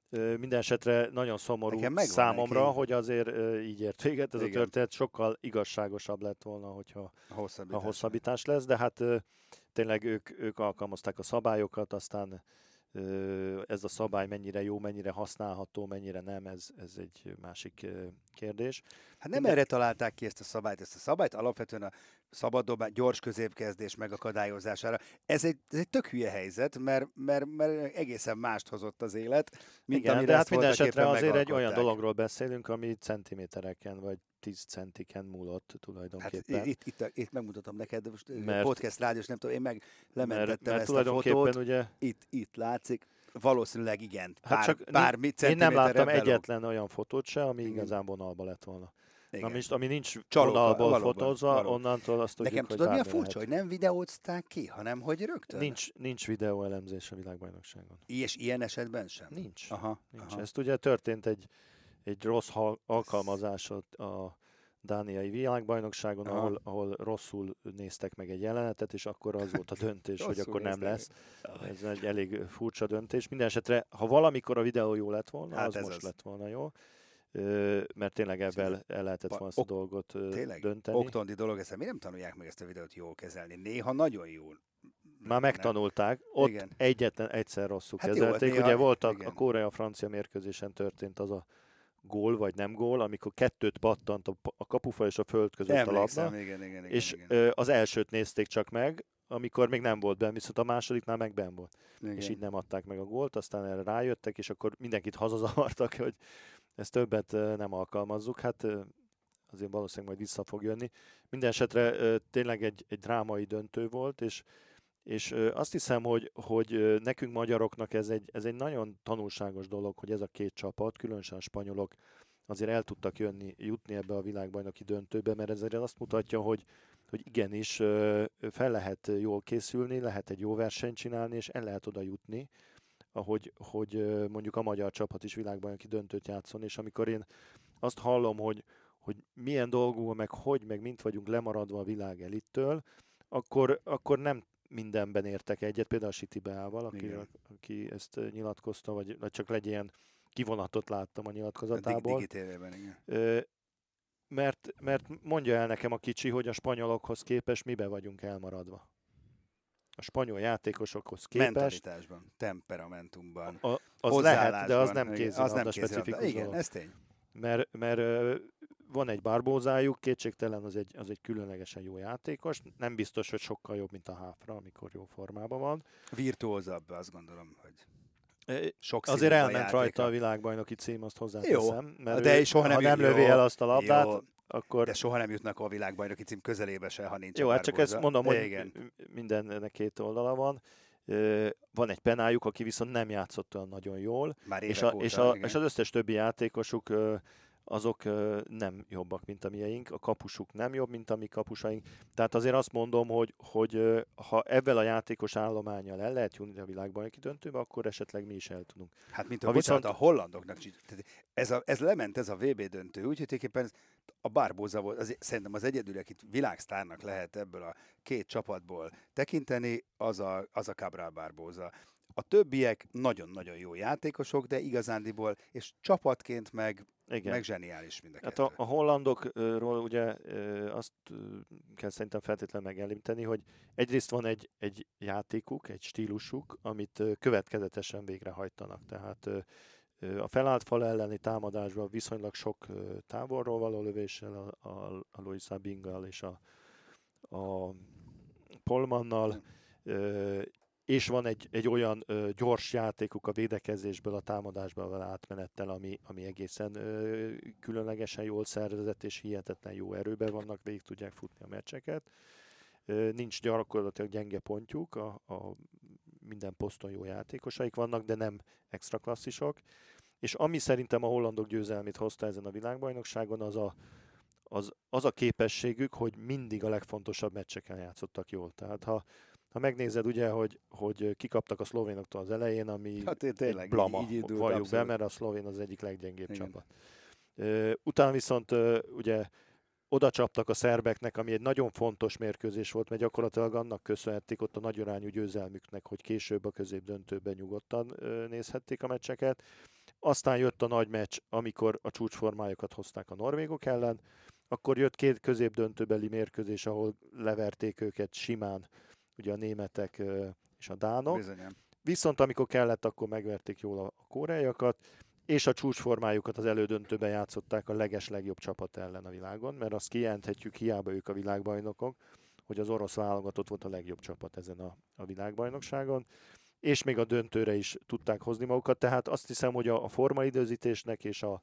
Minden 0.09 0.59
esetre 0.59 1.09
nagyon 1.11 1.37
szomorú 1.37 1.79
megvan 1.79 2.05
számomra, 2.05 2.63
neki. 2.63 2.75
hogy 2.75 2.91
azért 2.91 3.29
így 3.61 3.81
ért 3.81 4.01
véget 4.01 4.33
ez 4.33 4.41
Igen. 4.41 4.53
a 4.53 4.57
történet. 4.57 4.91
Sokkal 4.91 5.37
igazságosabb 5.39 6.21
lett 6.21 6.43
volna, 6.43 6.67
hogyha 6.67 7.11
A 7.29 7.33
hosszabbítás. 7.33 7.81
a 7.81 7.85
hosszabbítás 7.85 8.45
lesz, 8.45 8.65
de 8.65 8.77
hát 8.77 9.03
tényleg 9.73 10.03
ők, 10.03 10.39
ők 10.39 10.59
alkalmazták 10.59 11.19
a 11.19 11.23
szabályokat, 11.23 11.93
aztán 11.93 12.43
ez 13.65 13.83
a 13.83 13.87
szabály 13.87 14.27
mennyire 14.27 14.63
jó, 14.63 14.79
mennyire 14.79 15.11
használható, 15.11 15.85
mennyire 15.85 16.19
nem, 16.19 16.45
ez, 16.45 16.67
ez 16.77 16.93
egy 16.97 17.35
másik 17.41 17.85
kérdés. 18.33 18.81
Hát 19.17 19.17
nem 19.17 19.31
Minden- 19.31 19.51
erre 19.51 19.63
találták 19.63 20.13
ki 20.13 20.25
ezt 20.25 20.39
a 20.39 20.43
szabályt. 20.43 20.81
Ezt 20.81 20.95
a 20.95 20.99
szabályt 20.99 21.33
alapvetően 21.33 21.83
a 21.83 21.91
szabaddobás, 22.29 22.91
gyors 22.91 23.19
középkezdés 23.19 23.95
megakadályozására. 23.95 24.97
Ez 25.25 25.43
egy, 25.43 25.57
ez 25.69 25.79
egy 25.79 25.89
tök 25.89 26.07
hülye 26.07 26.29
helyzet, 26.29 26.77
mert, 26.77 27.07
mert, 27.13 27.45
mert 27.45 27.95
egészen 27.95 28.37
mást 28.37 28.69
hozott 28.69 29.01
az 29.01 29.13
élet, 29.13 29.57
mint 29.85 30.01
Igen, 30.01 30.15
amire 30.15 30.31
de 30.31 30.37
hát 30.37 30.49
minden 30.49 30.69
esetre 30.69 31.07
azért 31.07 31.35
egy 31.35 31.51
olyan 31.51 31.73
dologról 31.73 32.11
beszélünk, 32.11 32.67
ami 32.67 32.93
centimétereken 32.93 33.99
vagy 33.99 34.17
10 34.39 34.63
centiken 34.63 35.25
múlott 35.25 35.69
Hát 35.71 35.79
tulajdonképpen. 35.81 36.65
itt, 36.65 36.83
itt, 36.83 37.11
itt 37.13 37.31
megmutatom 37.31 37.75
neked, 37.75 38.03
de 38.03 38.09
most 38.09 38.27
Mert- 38.27 38.45
mert, 38.45 38.63
podcast 38.63 38.99
rádiós, 38.99 39.25
nem 39.25 39.37
tudom, 39.37 39.55
én 39.55 39.61
meg 39.61 39.73
mert, 39.77 40.15
lementettem 40.29 40.57
mert 40.73 40.77
ezt 40.77 40.83
a 40.83 40.85
tulajdonképpen 40.91 41.37
fotót. 41.45 41.55
ugye, 41.63 41.85
Itt, 41.99 42.21
itt 42.29 42.55
látszik. 42.55 43.07
Valószínűleg 43.41 44.01
igen. 44.01 44.35
Hát 44.41 44.53
Pár, 44.57 44.65
csak 44.65 44.81
pár 44.91 45.15
mi 45.15 45.31
én 45.41 45.57
nem 45.57 45.73
láttam 45.73 46.05
belóg. 46.05 46.21
egyetlen 46.21 46.63
olyan 46.63 46.87
fotót 46.87 47.25
se, 47.25 47.43
ami 47.43 47.61
Igen. 47.61 47.73
igazán 47.73 48.05
vonalba 48.05 48.43
lett 48.43 48.63
volna. 48.63 48.91
Igen. 49.31 49.45
Ami, 49.49 49.59
ami 49.69 49.87
nincs 49.87 50.13
Csalóka- 50.27 50.53
vonalból 50.59 50.89
valóban, 50.89 51.13
fotózva, 51.13 51.47
valóban. 51.53 51.73
onnantól 51.73 52.21
azt 52.21 52.35
tudjuk, 52.35 52.53
Nekem 52.55 52.67
hogy 52.69 52.77
tudod, 52.77 52.93
mi 52.93 52.99
a 52.99 53.03
furcsa, 53.03 53.17
lehet. 53.19 53.33
hogy 53.33 53.47
nem 53.47 53.67
videózták 53.67 54.45
ki, 54.47 54.65
hanem 54.65 54.99
hogy 55.01 55.25
rögtön? 55.25 55.59
Nincs, 55.59 55.93
nincs 55.93 56.27
videóelemzés 56.27 57.11
a 57.11 57.15
világbajnokságon. 57.15 57.97
És 58.05 58.35
ilyen 58.35 58.61
esetben 58.61 59.07
sem? 59.07 59.27
Nincs. 59.29 59.71
Aha, 59.71 59.99
Nincs. 60.11 60.31
aha. 60.31 60.41
Ezt 60.41 60.57
ugye 60.57 60.75
történt 60.75 61.25
egy, 61.25 61.47
egy 62.07 62.23
rossz 62.23 62.49
hal- 62.49 62.79
alkalmazás 62.85 63.69
ott 63.69 63.93
a 63.93 64.37
dániai 64.81 65.29
világbajnokságon, 65.29 66.27
Aha. 66.27 66.37
ahol, 66.37 66.59
ahol 66.63 66.95
rosszul 66.99 67.55
néztek 67.61 68.15
meg 68.15 68.29
egy 68.29 68.41
jelenetet, 68.41 68.93
és 68.93 69.05
akkor 69.05 69.35
az 69.35 69.51
volt 69.51 69.71
a 69.71 69.75
döntés, 69.79 70.21
hogy 70.21 70.39
akkor 70.39 70.61
nem 70.61 70.81
lesz. 70.81 71.09
Ez 71.61 71.83
egy 71.83 72.05
elég 72.05 72.41
furcsa 72.47 72.87
döntés. 72.87 73.27
Minden 73.27 73.47
esetre, 73.47 73.85
ha 73.89 74.07
valamikor 74.07 74.57
a 74.57 74.61
videó 74.61 74.93
jó 74.95 75.11
lett 75.11 75.29
volna, 75.29 75.55
Hát 75.55 75.67
az 75.67 75.75
ez 75.75 75.83
most 75.83 75.97
az. 75.97 76.03
lett 76.03 76.21
volna 76.21 76.47
jó. 76.47 76.71
Ö, 77.31 77.81
mert 77.95 78.13
tényleg 78.13 78.41
ebben 78.41 78.83
el 78.87 79.03
lehetett 79.03 79.29
volna 79.29 79.47
ezt 79.47 79.57
a 79.57 79.61
ok- 79.61 79.67
dolgot 79.67 80.05
Tényleg, 80.31 80.61
dönteni. 80.61 80.97
oktondi 80.97 81.33
dolog 81.33 81.59
ez, 81.59 81.69
mi 81.71 81.85
nem 81.85 81.99
tanulják 81.99 82.35
meg 82.35 82.47
ezt 82.47 82.61
a 82.61 82.65
videót 82.65 82.93
jól 82.93 83.15
kezelni. 83.15 83.55
Néha 83.55 83.91
nagyon 83.91 84.27
jól 84.27 84.59
Már 85.19 85.41
megtanulták, 85.41 86.21
ott 86.33 86.47
igen. 86.49 86.71
egyetlen 86.77 87.29
egyszer 87.29 87.69
rosszul 87.69 87.99
hát 88.01 88.09
kezelték. 88.09 88.53
Jó, 88.53 88.63
Ugye 88.63 88.75
volt 88.75 89.03
a, 89.03 89.15
a 89.25 89.33
Korea-francia 89.33 90.09
mérkőzésen 90.09 90.73
történt 90.73 91.19
az 91.19 91.31
a 91.31 91.45
gól 92.07 92.37
vagy 92.37 92.55
nem 92.55 92.73
gól, 92.73 93.01
amikor 93.01 93.33
kettőt 93.33 93.77
pattant 93.77 94.27
a, 94.27 94.35
a 94.57 94.65
kapufa 94.65 95.05
és 95.05 95.17
a 95.17 95.23
föld 95.23 95.55
között 95.55 95.75
Emlékszem, 95.75 96.23
a 96.23 96.29
labda, 96.29 96.41
igen, 96.41 96.63
igen, 96.63 96.79
igen, 96.79 96.91
és 96.91 97.11
igen. 97.11 97.51
az 97.55 97.69
elsőt 97.69 98.09
nézték 98.09 98.47
csak 98.47 98.69
meg, 98.69 99.05
amikor 99.27 99.69
még 99.69 99.81
nem 99.81 99.99
volt 99.99 100.17
benne, 100.17 100.31
viszont 100.31 100.57
a 100.57 100.63
másodiknál 100.63 101.17
meg 101.17 101.33
ben 101.33 101.55
volt. 101.55 101.77
Igen. 102.01 102.15
És 102.15 102.29
így 102.29 102.39
nem 102.39 102.53
adták 102.53 102.85
meg 102.85 102.99
a 102.99 103.03
gólt, 103.03 103.35
aztán 103.35 103.65
erre 103.65 103.83
rájöttek, 103.83 104.37
és 104.37 104.49
akkor 104.49 104.75
mindenkit 104.77 105.15
hazazavartak, 105.15 105.93
hogy 106.05 106.15
ezt 106.75 106.91
többet 106.91 107.31
nem 107.31 107.73
alkalmazzuk. 107.73 108.39
Hát 108.39 108.63
azért 109.51 109.71
valószínűleg 109.71 110.07
majd 110.07 110.27
vissza 110.27 110.43
fog 110.43 110.63
jönni. 110.63 110.89
Minden 111.29 111.49
esetre 111.49 112.17
tényleg 112.17 112.63
egy, 112.63 112.85
egy 112.87 112.99
drámai 112.99 113.43
döntő 113.43 113.87
volt, 113.87 114.21
és, 114.21 114.43
és 115.07 115.31
azt 115.53 115.71
hiszem, 115.71 116.03
hogy, 116.03 116.31
hogy 116.33 116.97
nekünk 117.01 117.33
magyaroknak 117.33 117.93
ez 117.93 118.09
egy, 118.09 118.29
ez 118.33 118.45
egy 118.45 118.55
nagyon 118.55 118.99
tanulságos 119.03 119.67
dolog, 119.67 119.97
hogy 119.97 120.11
ez 120.11 120.21
a 120.21 120.27
két 120.27 120.53
csapat, 120.53 120.97
különösen 120.97 121.37
a 121.37 121.41
spanyolok, 121.41 121.93
azért 122.45 122.69
el 122.69 122.83
tudtak 122.83 123.19
jönni, 123.19 123.53
jutni 123.57 123.95
ebbe 123.95 124.15
a 124.15 124.21
világbajnoki 124.21 124.83
döntőbe, 124.83 125.35
mert 125.35 125.49
ez 125.49 125.61
azt 125.61 125.99
mutatja, 125.99 126.41
hogy, 126.41 126.63
hogy 127.09 127.27
igenis 127.27 127.75
fel 128.51 128.71
lehet 128.71 129.11
jól 129.19 129.41
készülni, 129.41 129.99
lehet 129.99 130.29
egy 130.29 130.39
jó 130.39 130.55
versenyt 130.55 130.95
csinálni, 130.95 131.35
és 131.35 131.49
el 131.49 131.63
lehet 131.63 131.87
oda 131.87 132.01
jutni, 132.01 132.49
ahogy 133.11 133.53
hogy 133.57 134.27
mondjuk 134.29 134.55
a 134.55 134.61
magyar 134.61 134.91
csapat 134.91 135.23
is 135.23 135.35
világbajnoki 135.35 135.87
döntőt 135.87 136.27
játszon, 136.27 136.63
és 136.63 136.77
amikor 136.77 137.07
én 137.07 137.25
azt 137.79 137.99
hallom, 137.99 138.37
hogy, 138.37 138.63
hogy 138.99 139.23
milyen 139.33 139.69
dolgunk, 139.69 140.15
meg 140.15 140.29
hogy, 140.29 140.61
meg 140.61 140.81
mint 140.81 141.01
vagyunk 141.01 141.27
lemaradva 141.27 141.79
a 141.79 141.83
világ 141.83 142.21
elittől, 142.21 142.83
akkor, 143.29 143.79
akkor 143.83 144.19
nem 144.19 144.43
mindenben 144.67 145.25
értek 145.25 145.61
egyet, 145.61 145.87
például 145.87 146.11
a 146.11 146.13
Siti 146.13 146.39
Beával, 146.39 146.85
aki, 146.85 147.11
aki 147.53 147.91
ezt 147.91 148.19
nyilatkozta, 148.31 148.93
vagy, 148.93 149.19
vagy 149.19 149.31
csak 149.31 149.49
legyen 149.49 149.91
kivonatot 150.29 150.89
láttam 150.89 151.27
a 151.27 151.31
nyilatkozatából. 151.31 152.17
A 152.17 152.21
igen. 152.21 152.97
Ö, 153.05 153.39
mert, 154.27 154.73
mert 154.81 155.05
mondja 155.23 155.55
el 155.55 155.67
nekem 155.67 155.91
a 155.91 155.97
kicsi, 155.97 156.29
hogy 156.29 156.47
a 156.47 156.51
spanyolokhoz 156.51 157.21
képest 157.21 157.65
mibe 157.65 157.87
vagyunk 157.87 158.21
elmaradva. 158.21 158.87
A 159.91 160.01
spanyol 160.01 160.39
játékosokhoz 160.39 161.25
képest... 161.25 161.51
Mentalitásban, 161.51 162.33
temperamentumban, 162.37 163.55
a, 163.55 163.79
Az 163.99 164.21
lehet, 164.21 164.67
de 164.67 164.75
az 164.75 164.91
nem 164.91 165.11
kézilabda 165.13 165.71
specifikus 165.71 166.27
Igen, 166.27 166.53
ez 166.53 166.67
tény. 166.67 166.91
Mert, 167.31 167.71
mert 167.71 167.99
van 168.91 169.09
egy 169.09 169.21
barbózájuk, 169.21 169.99
kétségtelen 169.99 170.63
az 170.63 170.75
egy, 170.75 170.95
az 170.97 171.09
egy 171.09 171.21
különlegesen 171.21 171.83
jó 171.83 171.97
játékos, 171.97 172.61
nem 172.77 172.95
biztos, 172.95 173.29
hogy 173.29 173.39
sokkal 173.39 173.75
jobb, 173.75 173.91
mint 173.91 174.07
a 174.07 174.15
Háfra, 174.15 174.55
amikor 174.55 174.89
jó 174.93 175.05
formában 175.05 175.59
van. 175.59 175.83
Virtuózabb, 176.15 176.89
azt 176.89 177.11
gondolom, 177.11 177.55
hogy 177.61 177.73
sok 178.79 179.07
Azért 179.07 179.31
elment 179.31 179.71
rajta 179.71 180.03
a 180.03 180.09
világbajnoki 180.09 180.75
cím, 180.75 181.03
azt 181.03 181.17
hozzáteszem. 181.17 181.95
Jó, 181.97 182.03
mert 182.03 182.21
de 182.21 182.39
ő, 182.39 182.43
soha 182.43 182.67
nem, 182.67 182.75
ha 182.75 182.81
nem 182.81 182.99
lövi 182.99 183.25
el 183.25 183.39
azt 183.39 183.61
a 183.61 183.65
labdát, 183.65 184.05
jó, 184.05 184.19
akkor... 184.47 184.85
De 184.85 184.93
soha 184.93 185.17
nem 185.17 185.29
jutnak 185.29 185.59
a 185.59 185.67
világbajnoki 185.67 186.23
cím 186.23 186.41
közelébe 186.41 186.89
se, 186.89 187.05
ha 187.05 187.17
nincs 187.17 187.39
Jó, 187.39 187.49
hát 187.49 187.63
csak 187.63 187.77
ezt 187.77 187.99
mondom, 187.99 188.25
hogy 188.25 188.43
igen. 188.43 188.91
mindennek 189.13 189.71
két 189.71 189.99
oldala 189.99 190.35
van. 190.35 190.61
Van 191.73 191.89
egy 191.89 191.99
penájuk, 191.99 192.45
aki 192.45 192.63
viszont 192.63 192.91
nem 192.91 193.09
játszott 193.09 193.55
olyan 193.55 193.67
nagyon 193.67 193.99
jól, 193.99 194.35
Már 194.45 194.63
és, 194.63 194.81
a, 194.81 194.93
óta, 194.93 195.03
és, 195.03 195.17
a, 195.17 195.31
és 195.31 195.55
az 195.55 195.61
összes 195.61 195.89
többi 195.89 196.13
játékosuk 196.13 196.89
azok 197.69 198.03
nem 198.49 198.85
jobbak, 198.89 199.25
mint 199.25 199.45
a 199.45 199.49
mieink, 199.49 199.91
a 199.91 199.99
kapusuk 199.99 200.53
nem 200.53 200.73
jobb, 200.73 200.89
mint 200.89 201.09
a 201.09 201.15
mi 201.15 201.27
kapusaink. 201.27 201.85
Tehát 202.13 202.35
azért 202.35 202.55
azt 202.55 202.71
mondom, 202.71 203.07
hogy, 203.07 203.33
hogy 203.37 204.05
ha 204.15 204.41
ebben 204.41 204.77
a 204.77 204.81
játékos 204.81 205.35
állományjal 205.35 206.01
el 206.01 206.13
lehet 206.13 206.35
jutni 206.35 206.59
a 206.59 206.65
világbajnoki 206.65 207.19
döntőbe, 207.19 207.59
akkor 207.59 207.85
esetleg 207.85 208.25
mi 208.25 208.33
is 208.33 208.49
el 208.49 208.63
tudunk. 208.63 208.91
Hát 209.11 209.27
mint 209.27 209.43
a, 209.43 209.51
viszont... 209.51 209.85
a 209.85 209.91
hollandoknak, 209.91 210.57
ez, 211.33 211.51
a, 211.51 211.61
ez 211.65 211.79
lement 211.79 212.17
ez 212.17 212.29
a 212.29 212.35
VB 212.35 212.61
döntő, 212.61 213.03
úgyhogy 213.03 213.27
tulajdonképpen 213.27 213.71
a 214.21 214.29
Barbóza 214.29 214.81
volt, 214.81 214.97
az, 214.97 215.15
szerintem 215.19 215.53
az 215.53 215.63
egyedül, 215.63 215.97
akit 215.97 216.21
világsztárnak 216.29 217.01
lehet 217.01 217.35
ebből 217.35 217.63
a 217.63 217.75
két 218.03 218.27
csapatból 218.27 218.91
tekinteni, 219.13 219.83
az 219.97 220.19
a, 220.19 220.45
az 220.51 220.67
a 220.67 220.73
Cabral 220.73 221.09
Barbóza. 221.09 221.71
A 222.17 222.21
többiek 222.21 222.87
nagyon-nagyon 222.91 223.57
jó 223.57 223.73
játékosok, 223.73 224.45
de 224.45 224.59
igazándiból, 224.59 225.35
és 225.51 225.73
csapatként 225.79 226.51
meg, 226.51 226.85
Igen. 227.07 227.31
meg 227.31 227.43
zseniális 227.43 228.01
mind 228.01 228.15
a 228.15 228.19
hát 228.21 228.39
a, 228.39 228.51
a 228.55 228.63
hollandokról 228.63 229.79
ugye 229.79 230.15
azt 230.71 230.91
kell 231.75 231.89
szerintem 231.89 232.19
feltétlenül 232.19 232.67
megemlíteni, 232.67 233.23
hogy 233.23 233.41
egyrészt 233.75 234.09
van 234.09 234.25
egy, 234.25 234.49
egy 234.59 234.85
játékuk, 234.97 235.69
egy 235.69 235.81
stílusuk, 235.81 236.57
amit 236.61 237.03
következetesen 237.19 238.05
végrehajtanak. 238.05 238.85
Tehát 238.85 239.29
a 240.17 240.27
felállt 240.27 240.63
fal 240.63 240.85
elleni 240.85 241.17
támadásban 241.17 241.89
viszonylag 241.89 242.33
sok 242.33 242.65
távolról 243.07 243.59
való 243.59 243.81
lövéssel, 243.81 244.33
a, 244.33 244.67
a, 244.69 245.05
a 245.11 245.21
Luisa 245.21 245.57
Binggal 245.57 246.05
és 246.05 246.23
a, 246.23 246.39
a 247.37 247.73
Polmannal, 248.63 249.43
és 250.87 251.07
van 251.07 251.25
egy, 251.25 251.47
egy 251.51 251.67
olyan 251.67 252.03
ö, 252.05 252.29
gyors 252.35 252.73
játékuk 252.73 253.27
a 253.27 253.31
védekezésből, 253.31 254.15
a 254.15 254.19
támadásból 254.19 254.93
a 254.93 255.03
átmenettel, 255.03 255.69
ami, 255.69 255.99
ami 256.03 256.25
egészen 256.25 256.75
ö, 256.75 257.33
különlegesen 257.59 258.23
jól 258.23 258.45
szervezett, 258.45 259.03
és 259.03 259.17
hihetetlen 259.17 259.73
jó 259.73 259.93
erőben 259.93 260.31
vannak, 260.31 260.59
végig 260.63 260.81
tudják 260.81 261.13
futni 261.13 261.45
a 261.45 261.47
meccseket. 261.47 262.11
Ö, 262.85 263.11
nincs 263.11 263.41
gyakorlatilag 263.41 264.11
gyenge 264.11 264.39
pontjuk, 264.39 264.95
a, 264.95 265.21
a 265.27 265.55
minden 266.19 266.53
poszton 266.57 266.91
jó 266.91 267.03
játékosaik 267.03 267.75
vannak, 267.75 268.03
de 268.03 268.15
nem 268.15 268.39
extra 268.69 268.97
klasszisok. 268.97 269.59
És 270.19 270.33
ami 270.33 270.57
szerintem 270.57 271.03
a 271.03 271.07
hollandok 271.07 271.47
győzelmét 271.47 271.97
hozta 271.97 272.25
ezen 272.25 272.45
a 272.45 272.51
világbajnokságon, 272.51 273.41
az 273.41 273.55
a, 273.55 273.75
az, 274.43 274.71
az 274.89 275.05
a 275.05 275.11
képességük, 275.11 275.93
hogy 275.93 276.17
mindig 276.17 276.63
a 276.63 276.69
legfontosabb 276.69 277.33
meccseken 277.33 277.77
játszottak 277.77 278.29
jól. 278.29 278.51
Tehát 278.51 278.83
ha 278.83 279.03
ha 279.51 279.59
megnézed 279.59 280.05
ugye, 280.05 280.29
hogy, 280.29 280.59
hogy 280.69 281.15
kikaptak 281.15 281.59
a 281.59 281.63
szlovénoktól 281.63 282.21
az 282.21 282.31
elején, 282.31 282.67
ami 282.67 283.01
hát, 283.05 283.17
tényleg, 283.17 283.63
egy 283.63 283.69
blama, 283.69 284.01
így 284.01 284.11
indult, 284.11 284.39
valljuk 284.39 284.61
abszolút. 284.61 284.85
be, 284.85 284.91
mert 284.91 285.01
a 285.01 285.09
szlovén 285.09 285.45
az 285.45 285.59
egyik 285.59 285.81
leggyengébb 285.81 286.29
Igen. 286.31 286.45
csapat. 286.45 286.65
utána 287.83 288.11
viszont 288.11 288.51
ugye 288.95 289.25
oda 289.89 290.09
csaptak 290.09 290.49
a 290.49 290.53
szerbeknek, 290.53 291.17
ami 291.17 291.31
egy 291.31 291.41
nagyon 291.41 291.69
fontos 291.69 292.17
mérkőzés 292.17 292.71
volt, 292.71 292.89
mert 292.89 293.01
gyakorlatilag 293.01 293.55
annak 293.55 293.83
köszönhették 293.83 294.41
ott 294.41 294.57
a 294.57 294.59
nagyarányú 294.59 295.07
győzelmüknek, 295.07 295.87
hogy 295.87 296.01
később 296.01 296.45
a 296.45 296.51
közép 296.51 296.83
döntőben 296.83 297.35
nyugodtan 297.37 297.95
nézhették 298.29 298.83
a 298.83 298.87
meccseket. 298.87 299.43
Aztán 299.99 300.37
jött 300.37 300.61
a 300.61 300.67
nagy 300.67 300.87
meccs, 300.87 301.17
amikor 301.29 301.79
a 301.81 301.91
csúcsformájukat 301.91 302.73
hozták 302.73 303.09
a 303.09 303.15
norvégok 303.15 303.65
ellen, 303.65 303.99
akkor 304.47 304.77
jött 304.77 304.95
két 304.95 305.19
közép 305.19 305.53
döntőbeli 305.53 306.07
mérkőzés, 306.07 306.65
ahol 306.65 306.93
leverték 307.11 307.81
őket 307.81 308.13
simán 308.13 308.67
ugye 309.17 309.31
a 309.31 309.35
németek 309.35 310.01
és 310.59 310.69
a 310.69 310.75
dánok. 310.75 311.15
Bizonyán. 311.15 311.55
Viszont 311.81 312.19
amikor 312.19 312.45
kellett, 312.45 312.85
akkor 312.85 313.07
megverték 313.07 313.59
jól 313.59 313.79
a 313.79 313.93
koreaiakat, 314.07 314.77
és 315.25 315.47
a 315.47 315.53
csúcsformájukat 315.53 316.37
az 316.37 316.45
elődöntőben 316.45 317.09
játszották 317.09 317.69
a 317.69 317.73
leges 317.73 318.07
legjobb 318.07 318.37
csapat 318.37 318.77
ellen 318.77 319.05
a 319.05 319.09
világon, 319.09 319.53
mert 319.55 319.73
azt 319.73 319.89
kijelenthetjük, 319.89 320.55
hiába 320.55 320.93
ők 320.93 321.07
a 321.07 321.13
világbajnokok, 321.13 321.95
hogy 322.45 322.59
az 322.59 322.69
orosz 322.69 322.95
válogatott 322.95 323.47
volt 323.47 323.63
a 323.63 323.69
legjobb 323.69 323.99
csapat 323.99 324.37
ezen 324.37 324.59
a, 324.59 324.77
a 324.95 325.05
világbajnokságon, 325.05 326.05
és 326.59 326.83
még 326.83 326.97
a 326.97 327.05
döntőre 327.05 327.55
is 327.55 327.77
tudták 327.85 328.21
hozni 328.21 328.45
magukat, 328.45 328.77
tehát 328.77 329.07
azt 329.07 329.27
hiszem, 329.27 329.53
hogy 329.53 329.67
a, 329.67 329.83
a 329.83 329.87
formaidőzítésnek 329.87 331.03
és 331.03 331.23
a, 331.23 331.41